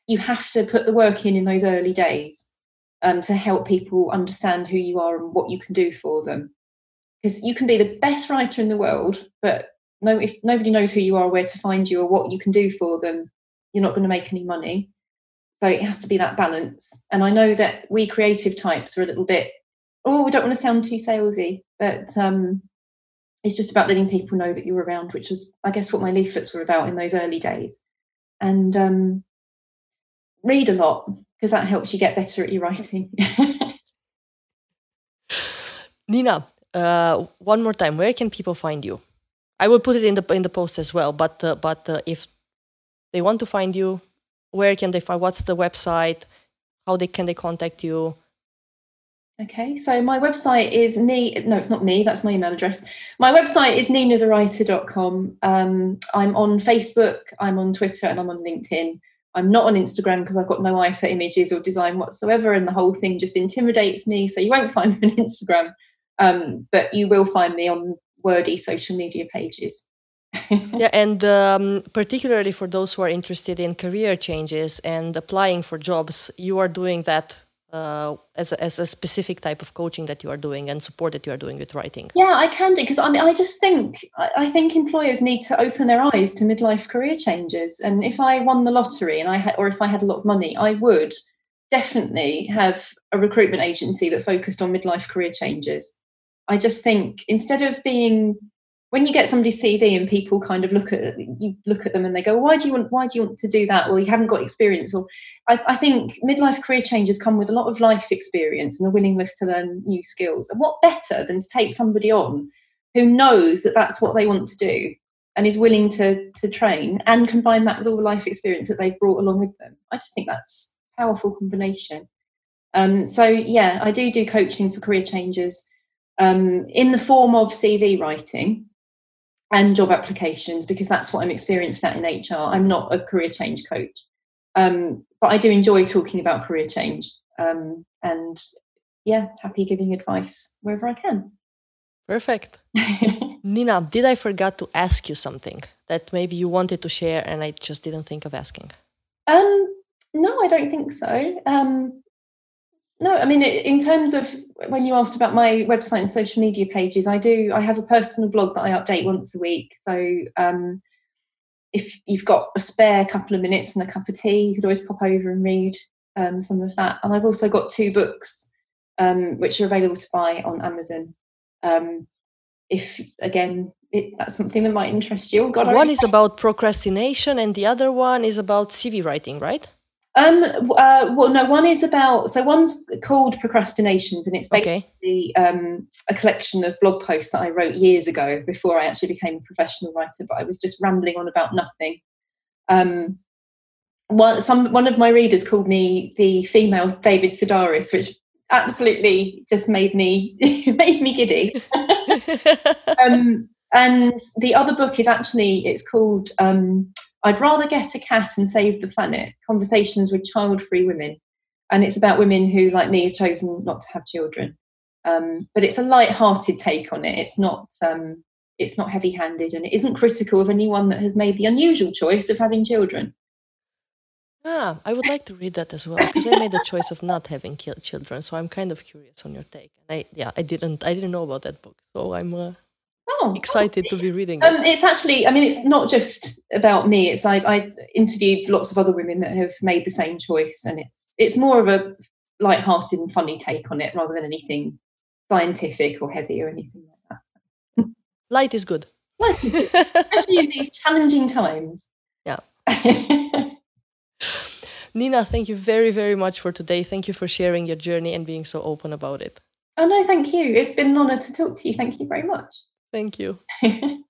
you 0.08 0.18
have 0.20 0.50
to 0.52 0.64
put 0.64 0.86
the 0.86 0.94
work 0.94 1.26
in 1.26 1.36
in 1.36 1.44
those 1.44 1.66
early 1.66 1.92
days 1.92 2.54
um, 3.02 3.22
to 3.24 3.34
help 3.34 3.68
people 3.68 4.10
understand 4.12 4.68
who 4.68 4.78
you 4.78 5.00
are 5.00 5.18
and 5.18 5.34
what 5.34 5.50
you 5.50 5.60
can 5.60 5.74
do 5.74 5.92
for 5.92 6.24
them. 6.24 6.52
Because 7.22 7.44
you 7.44 7.54
can 7.54 7.68
be 7.68 7.78
the 7.78 7.98
best 8.00 8.30
writer 8.30 8.62
in 8.62 8.70
the 8.70 8.78
world, 8.78 9.28
but 9.42 9.72
no, 10.02 10.18
if 10.18 10.36
nobody 10.44 10.70
knows 10.70 10.92
who 10.92 11.02
you 11.02 11.16
are, 11.16 11.28
where 11.28 11.46
to 11.46 11.60
find 11.60 11.90
you, 11.90 12.02
or 12.02 12.08
what 12.08 12.32
you 12.32 12.40
can 12.40 12.52
do 12.52 12.70
for 12.70 13.02
them, 13.02 13.30
you're 13.74 13.82
not 13.82 13.96
going 13.96 14.04
to 14.04 14.10
make 14.10 14.32
any 14.32 14.44
money. 14.44 14.90
So 15.62 15.68
it 15.68 15.82
has 15.82 16.00
to 16.00 16.08
be 16.08 16.18
that 16.18 16.38
balance. 16.38 17.06
And 17.12 17.24
I 17.24 17.32
know 17.32 17.56
that 17.56 17.86
we 17.90 18.06
creative 18.08 18.56
types 18.56 18.98
are 18.98 19.04
a 19.04 19.06
little 19.06 19.26
bit, 19.26 19.52
oh, 20.06 20.24
we 20.24 20.32
don't 20.32 20.44
want 20.44 20.56
to 20.56 20.62
sound 20.62 20.84
too 20.84 20.96
salesy, 20.96 21.62
but 21.80 22.16
um, 22.18 22.62
it's 23.44 23.56
just 23.56 23.72
about 23.72 23.88
letting 23.88 24.10
people 24.10 24.38
know 24.38 24.54
that 24.54 24.66
you're 24.66 24.84
around, 24.84 25.14
which 25.14 25.30
was, 25.30 25.52
I 25.64 25.72
guess, 25.72 25.92
what 25.92 26.02
my 26.02 26.12
leaflets 26.12 26.54
were 26.54 26.62
about 26.62 26.90
in 26.90 26.96
those 26.96 27.14
early 27.14 27.40
days. 27.40 27.80
And 28.40 28.76
um, 28.78 29.24
read 30.44 30.70
a 30.70 30.74
lot 30.74 31.12
because 31.38 31.52
that 31.52 31.68
helps 31.68 31.94
you 31.94 32.00
get 32.00 32.16
better 32.16 32.44
at 32.44 32.52
your 32.52 32.62
writing. 32.62 33.12
Nina, 36.08 36.48
uh, 36.74 37.26
one 37.40 37.64
more 37.64 37.74
time, 37.74 37.98
where 37.98 38.14
can 38.14 38.30
people 38.30 38.54
find 38.54 38.86
you? 38.86 39.02
I 39.60 39.68
will 39.68 39.80
put 39.80 39.96
it 39.96 40.04
in 40.04 40.16
the 40.16 40.26
in 40.34 40.44
the 40.44 40.50
post 40.50 40.80
as 40.80 40.94
well. 40.94 41.12
But 41.12 41.44
uh, 41.44 41.56
but 41.56 41.90
uh, 41.90 42.02
if 42.06 42.28
they 43.12 43.22
want 43.22 43.40
to 43.40 43.46
find 43.46 43.76
you, 43.76 44.02
where 44.58 44.76
can 44.76 44.92
they 44.92 45.00
find 45.00 45.22
what's 45.22 45.44
the 45.44 45.56
website 45.56 46.24
how 46.88 46.98
they 46.98 47.08
can 47.08 47.26
they 47.26 47.34
contact 47.34 47.84
you? 47.84 48.16
Okay 49.42 49.76
so 49.78 50.02
my 50.02 50.18
website 50.18 50.72
is 50.72 50.98
me 50.98 51.20
no 51.46 51.58
it's 51.58 51.70
not 51.70 51.84
me 51.84 52.04
that's 52.04 52.24
my 52.24 52.32
email 52.32 52.52
address. 52.52 52.84
My 53.20 53.32
website 53.32 53.76
is 53.76 53.88
ninathewriter.com 53.88 55.38
um, 55.44 56.00
i'm 56.16 56.36
on 56.36 56.60
facebook 56.60 57.20
i'm 57.40 57.60
on 57.60 57.72
twitter 57.74 58.08
and 58.08 58.20
i'm 58.20 58.32
on 58.32 58.44
linkedin. 58.44 59.00
I'm 59.36 59.52
not 59.52 59.66
on 59.66 59.76
instagram 59.76 60.22
because 60.22 60.38
i've 60.38 60.48
got 60.48 60.64
no 60.64 60.80
eye 60.80 60.94
for 60.94 61.06
images 61.06 61.52
or 61.52 61.60
design 61.60 62.00
whatsoever 62.00 62.54
and 62.54 62.68
the 62.68 62.78
whole 62.80 62.96
thing 62.96 63.20
just 63.20 63.38
intimidates 63.38 64.08
me 64.08 64.28
so 64.28 64.42
you 64.42 64.50
won't 64.50 64.72
find 64.78 65.00
me 65.00 65.12
on 65.12 65.18
instagram. 65.18 65.74
Um, 66.20 66.68
but 66.72 66.92
you 66.96 67.08
will 67.08 67.26
find 67.26 67.54
me 67.54 67.68
on 67.68 67.94
wordy 68.24 68.58
social 68.58 68.98
media 68.98 69.26
pages 69.32 69.88
yeah, 70.50 70.90
and 70.94 71.24
um, 71.24 71.84
particularly 71.94 72.52
for 72.52 72.68
those 72.68 72.94
who 72.94 73.02
are 73.02 73.10
interested 73.10 73.60
in 73.60 73.76
career 73.76 74.16
changes 74.16 74.80
and 74.80 75.16
applying 75.16 75.62
for 75.62 75.78
jobs, 75.78 76.32
you 76.38 76.60
are 76.60 76.68
doing 76.68 77.04
that 77.04 77.38
uh, 77.74 78.16
as, 78.36 78.52
a, 78.52 78.64
as 78.64 78.80
a 78.80 78.86
specific 78.86 79.42
type 79.42 79.62
of 79.62 79.74
coaching 79.74 80.06
that 80.06 80.24
you 80.24 80.30
are 80.30 80.38
doing 80.38 80.70
and 80.70 80.82
support 80.82 81.12
that 81.14 81.26
you 81.26 81.34
are 81.34 81.38
doing 81.38 81.58
with 81.58 81.76
writing. 81.76 82.10
Yeah, 82.16 82.34
I 82.36 82.48
can 82.48 82.74
do 82.74 82.82
because 82.82 83.00
I 83.00 83.10
mean, 83.10 83.22
I 83.22 83.34
just 83.34 83.60
think 83.60 84.06
I, 84.18 84.32
I, 84.38 84.50
think 84.50 84.76
employers 84.76 85.22
need 85.22 85.42
to 85.44 85.60
open 85.60 85.88
their 85.88 86.02
eyes 86.14 86.34
to 86.36 86.46
midlife 86.46 86.88
career 86.88 87.16
changes. 87.16 87.80
And 87.80 88.04
if 88.04 88.20
I 88.20 88.40
won 88.40 88.64
the 88.64 88.72
lottery 88.72 89.20
and 89.20 89.30
I 89.30 89.38
had, 89.38 89.56
or 89.58 89.68
if 89.68 89.82
I 89.82 89.88
had 89.88 90.02
a 90.02 90.06
lot 90.06 90.20
of 90.20 90.26
money, 90.26 90.56
I 90.56 90.72
would 90.74 91.14
definitely 91.70 92.46
have 92.48 92.90
a 93.12 93.18
recruitment 93.18 93.62
agency 93.62 94.10
that 94.10 94.24
focused 94.24 94.62
on 94.62 94.72
midlife 94.72 95.10
career 95.10 95.32
changes. 95.32 96.02
I 96.48 96.58
just 96.58 96.84
think 96.84 97.26
instead 97.28 97.62
of 97.62 97.84
being 97.84 98.38
when 98.90 99.06
you 99.06 99.12
get 99.12 99.28
somebody's 99.28 99.62
CV 99.62 99.98
and 99.98 100.08
people 100.08 100.40
kind 100.40 100.64
of 100.64 100.72
look 100.72 100.94
at 100.94 101.16
you 101.20 101.56
look 101.66 101.86
at 101.86 101.94
them 101.94 102.06
and 102.06 102.16
they 102.16 102.22
go, 102.22 102.38
why 102.38 102.58
do 102.58 102.68
you 102.68 102.74
want 102.74 102.92
why 102.92 103.08
do 103.08 103.20
you 103.20 103.26
want 103.26 103.38
to 103.40 103.48
do 103.48 103.66
that? 103.68 103.90
Well, 103.90 104.00
you 104.00 104.06
haven't 104.06 104.28
got 104.28 104.42
experience. 104.42 104.94
Or 104.94 105.06
I, 105.50 105.60
I, 105.68 105.76
think 105.76 106.18
midlife 106.24 106.62
career 106.62 106.82
changes 106.82 107.22
come 107.22 107.38
with 107.38 107.50
a 107.50 107.54
lot 107.54 107.68
of 107.68 107.82
life 107.82 108.12
experience 108.12 108.80
and 108.80 108.88
a 108.88 108.92
willingness 108.92 109.38
to 109.40 109.46
learn 109.46 109.84
new 109.86 110.04
skills. 110.04 110.50
And 110.50 110.60
what 110.60 110.82
better 110.82 111.26
than 111.26 111.40
to 111.40 111.48
take 111.52 111.74
somebody 111.74 112.12
on 112.12 112.50
who 112.94 113.06
knows 113.06 113.64
that 113.64 113.74
that's 113.74 114.02
what 114.02 114.16
they 114.16 114.26
want 114.26 114.48
to 114.48 114.58
do 114.58 114.96
and 115.36 115.46
is 115.46 115.58
willing 115.58 115.90
to 115.90 116.32
to 116.32 116.50
train 116.50 117.00
and 117.06 117.28
combine 117.28 117.66
that 117.66 117.80
with 117.80 117.88
all 117.88 117.98
the 117.98 118.04
life 118.04 118.26
experience 118.26 118.70
that 118.70 118.80
they've 118.80 119.00
brought 119.00 119.20
along 119.20 119.40
with 119.40 119.58
them. 119.58 119.76
I 119.92 119.98
just 119.98 120.16
think 120.16 120.28
that's 120.28 120.78
a 120.98 121.02
powerful 121.02 121.32
combination. 121.32 122.08
Um, 122.74 123.06
so 123.06 123.26
yeah, 123.26 123.80
I 123.82 123.92
do 123.92 124.12
do 124.14 124.26
coaching 124.26 124.72
for 124.72 124.80
career 124.80 125.04
changes 125.04 125.68
um, 126.20 126.66
in 126.70 126.92
the 126.92 126.98
form 126.98 127.36
of 127.36 127.50
CV 127.50 128.00
writing 128.00 128.67
and 129.52 129.76
job 129.76 129.92
applications 129.92 130.66
because 130.66 130.90
that's 130.90 131.14
what 131.14 131.24
I'm 131.24 131.32
experienced 131.32 131.84
at 131.84 131.96
in 131.96 132.04
HR. 132.04 132.40
I'm 132.40 132.68
not 132.68 132.94
a 132.94 133.00
career 133.00 133.30
change 133.30 133.68
coach, 133.68 134.04
um, 134.56 135.06
but 135.22 135.32
I 135.32 135.38
do 135.38 135.50
enjoy 135.50 135.86
talking 135.86 136.20
about 136.20 136.44
career 136.46 136.68
change 136.68 137.12
um, 137.40 137.86
and 138.04 138.42
yeah, 139.06 139.28
happy 139.42 139.64
giving 139.64 139.94
advice 139.94 140.58
wherever 140.62 140.88
I 140.88 140.94
can. 140.94 141.32
Perfect. 142.08 142.60
Nina, 143.44 143.88
did 143.90 144.06
I 144.06 144.16
forget 144.16 144.58
to 144.58 144.70
ask 144.74 145.10
you 145.10 145.16
something 145.16 145.62
that 145.88 146.12
maybe 146.12 146.36
you 146.36 146.50
wanted 146.50 146.82
to 146.82 146.90
share 146.90 147.24
and 147.26 147.44
I 147.44 147.52
just 147.52 147.84
didn't 147.84 148.04
think 148.04 148.26
of 148.26 148.34
asking? 148.34 148.72
Um, 149.28 149.68
no, 150.14 150.42
I 150.42 150.48
don't 150.48 150.70
think 150.70 150.92
so. 150.92 151.42
Um, 151.46 152.02
no, 153.00 153.16
I 153.16 153.26
mean, 153.26 153.44
in 153.44 153.80
terms 153.80 154.14
of 154.14 154.34
when 154.70 154.86
you 154.86 154.96
asked 154.96 155.16
about 155.16 155.36
my 155.36 155.66
website 155.70 156.00
and 156.00 156.10
social 156.10 156.42
media 156.42 156.66
pages, 156.66 157.06
I 157.06 157.18
do. 157.20 157.52
I 157.54 157.62
have 157.62 157.78
a 157.78 157.84
personal 157.84 158.30
blog 158.30 158.56
that 158.56 158.64
I 158.64 158.72
update 158.72 159.06
once 159.06 159.36
a 159.36 159.40
week. 159.40 159.76
So 159.78 160.22
um, 160.36 160.82
if 161.74 162.00
you've 162.08 162.26
got 162.26 162.50
a 162.56 162.60
spare 162.60 163.06
couple 163.06 163.36
of 163.36 163.42
minutes 163.42 163.76
and 163.76 163.88
a 163.88 163.92
cup 163.92 164.10
of 164.10 164.16
tea, 164.16 164.48
you 164.48 164.56
could 164.56 164.66
always 164.66 164.80
pop 164.80 165.02
over 165.04 165.30
and 165.30 165.44
read 165.44 165.76
um, 166.16 166.42
some 166.42 166.60
of 166.62 166.76
that. 166.76 166.98
And 167.04 167.14
I've 167.14 167.26
also 167.26 167.48
got 167.48 167.70
two 167.70 167.94
books 167.94 168.50
um, 168.98 169.38
which 169.38 169.62
are 169.62 169.66
available 169.66 169.96
to 169.96 170.08
buy 170.12 170.42
on 170.42 170.62
Amazon. 170.64 171.14
Um, 171.62 172.08
if 172.70 173.00
again, 173.22 173.72
it's 173.92 174.14
that's 174.18 174.36
something 174.36 174.64
that 174.64 174.74
might 174.74 174.94
interest 174.94 175.32
you. 175.32 175.52
God, 175.52 175.74
one 175.74 175.90
is 175.90 176.04
about 176.04 176.38
procrastination, 176.38 177.38
and 177.38 177.54
the 177.54 177.66
other 177.66 177.92
one 177.92 178.26
is 178.26 178.38
about 178.38 178.70
CV 178.70 179.06
writing, 179.06 179.40
right? 179.40 179.68
Um, 180.18 180.72
uh, 180.78 181.14
well, 181.16 181.30
no, 181.30 181.46
one 181.46 181.68
is 181.68 181.84
about, 181.84 182.32
so 182.32 182.42
one's 182.42 182.90
called 183.04 183.40
Procrastinations, 183.40 184.26
and 184.26 184.36
it's 184.36 184.48
basically 184.48 185.32
okay. 185.38 185.48
um, 185.48 185.88
a 186.10 186.16
collection 186.16 186.64
of 186.64 186.76
blog 186.82 187.04
posts 187.04 187.32
that 187.32 187.44
I 187.44 187.52
wrote 187.52 187.76
years 187.76 188.08
ago 188.08 188.42
before 188.46 188.80
I 188.80 188.88
actually 188.88 189.10
became 189.10 189.36
a 189.36 189.42
professional 189.42 189.94
writer, 189.94 190.26
but 190.28 190.40
I 190.40 190.44
was 190.44 190.58
just 190.58 190.82
rambling 190.82 191.18
on 191.18 191.28
about 191.28 191.54
nothing. 191.54 192.00
Um, 192.68 193.20
one, 194.08 194.42
some, 194.42 194.72
one 194.72 194.88
of 194.88 194.98
my 194.98 195.10
readers 195.10 195.48
called 195.48 195.68
me 195.68 196.16
the 196.18 196.42
female 196.44 196.88
David 196.88 197.30
Sedaris, 197.30 197.94
which 197.94 198.12
absolutely 198.52 199.46
just 199.48 199.70
made 199.70 199.94
me 199.94 200.36
made 200.68 201.00
me 201.00 201.14
giddy. 201.14 201.54
um, 203.04 203.48
and 203.74 204.20
the 204.38 204.56
other 204.56 204.74
book 204.74 205.00
is 205.00 205.08
actually 205.08 205.66
it's 205.66 205.88
called 205.88 206.32
um, 206.40 206.92
I'd 207.24 207.42
rather 207.42 207.68
get 207.68 207.96
a 207.96 208.00
cat 208.00 208.30
and 208.38 208.48
save 208.48 208.82
the 208.82 208.88
planet. 208.88 209.34
Conversations 209.46 210.12
with 210.12 210.24
child 210.24 210.62
free 210.62 210.86
women. 210.86 211.18
And 211.72 211.84
it's 211.84 211.98
about 211.98 212.20
women 212.20 212.50
who, 212.50 212.70
like 212.70 212.90
me, 212.90 213.04
have 213.06 213.14
chosen 213.14 213.64
not 213.64 213.82
to 213.82 213.88
have 213.94 214.06
children. 214.06 214.58
Um, 215.04 215.48
but 215.54 215.64
it's 215.64 215.78
a 215.78 215.84
light-hearted 215.84 216.60
take 216.60 216.92
on 216.94 217.06
it. 217.06 217.18
It's 217.18 217.38
not 217.40 217.70
um, 217.86 218.24
it's 218.58 218.78
not 218.78 218.92
heavy-handed, 218.92 219.54
and 219.54 219.66
it 219.66 219.74
isn't 219.74 219.96
critical 219.96 220.42
of 220.42 220.50
anyone 220.50 220.90
that 220.90 221.02
has 221.02 221.16
made 221.16 221.38
the 221.38 221.46
unusual 221.46 221.92
choice 221.92 222.30
of 222.30 222.38
having 222.38 222.66
children. 222.66 223.14
Ah, 224.44 224.80
I 224.86 224.94
would 224.94 225.08
like 225.08 225.26
to 225.26 225.36
read 225.36 225.56
that 225.56 225.74
as 225.74 225.88
well 225.88 226.06
because 226.06 226.26
I 226.28 226.40
made 226.40 226.52
the 226.52 226.64
choice 226.66 226.90
of 226.90 227.04
not 227.04 227.28
having 227.28 227.58
children. 227.58 228.22
So 228.22 228.38
I'm 228.38 228.48
kind 228.48 228.72
of 228.72 228.84
curious 228.84 229.26
on 229.26 229.34
your 229.34 229.44
take. 229.44 229.72
And 229.78 230.00
I, 230.00 230.06
yeah, 230.14 230.32
I 230.38 230.42
didn't, 230.42 230.86
I 230.86 230.94
didn't 230.94 231.12
know 231.12 231.24
about 231.24 231.42
that 231.42 231.62
book. 231.62 231.78
So 231.94 232.14
I'm. 232.14 232.34
Uh... 232.34 232.54
Oh, 233.28 233.32
Oh, 233.32 233.36
excited 233.36 233.86
to 233.90 233.98
be 233.98 234.12
reading 234.12 234.44
Um, 234.44 234.56
it. 234.56 234.68
it's 234.68 234.84
actually, 234.84 235.28
I 235.28 235.32
mean, 235.32 235.44
it's 235.44 235.64
not 235.66 235.90
just 235.90 236.40
about 236.54 236.88
me. 236.88 237.10
It's 237.10 237.26
I, 237.26 237.38
I 237.38 237.72
interviewed 237.94 238.50
lots 238.50 238.72
of 238.72 238.78
other 238.78 238.94
women 238.94 239.20
that 239.20 239.32
have 239.36 239.52
made 239.62 239.84
the 239.86 239.92
same 239.92 240.18
choice, 240.18 240.64
and 240.66 240.80
it's 240.80 241.10
it's 241.18 241.36
more 241.38 241.60
of 241.60 241.68
a 241.68 241.96
light-hearted 242.40 243.00
and 243.00 243.12
funny 243.12 243.38
take 243.38 243.70
on 243.72 243.82
it 243.82 243.94
rather 243.96 244.14
than 244.14 244.24
anything 244.24 244.80
scientific 245.30 246.02
or 246.02 246.12
heavy 246.12 246.42
or 246.42 246.48
anything 246.48 246.84
like 246.90 247.00
that. 247.10 247.86
Light 248.30 248.54
is 248.54 248.64
good. 248.66 248.86
Especially 249.20 250.38
in 250.38 250.50
these 250.50 250.70
challenging 250.70 251.28
times. 251.28 251.90
Yeah. 252.26 252.38
Nina, 254.94 255.26
thank 255.26 255.50
you 255.50 255.56
very, 255.56 255.92
very 255.92 256.16
much 256.16 256.40
for 256.40 256.52
today. 256.52 256.84
Thank 256.84 257.08
you 257.08 257.14
for 257.14 257.28
sharing 257.28 257.66
your 257.66 257.76
journey 257.76 258.14
and 258.14 258.26
being 258.26 258.46
so 258.46 258.62
open 258.62 258.94
about 258.94 259.22
it. 259.22 259.40
Oh, 259.78 259.86
no, 259.86 260.04
thank 260.06 260.34
you. 260.34 260.54
It's 260.56 260.72
been 260.72 260.92
an 260.92 260.98
honour 260.98 261.18
to 261.18 261.34
talk 261.34 261.56
to 261.58 261.68
you. 261.68 261.74
Thank 261.76 262.00
you 262.00 262.08
very 262.08 262.24
much. 262.24 262.54
Thank 262.98 263.20
you. 263.20 263.40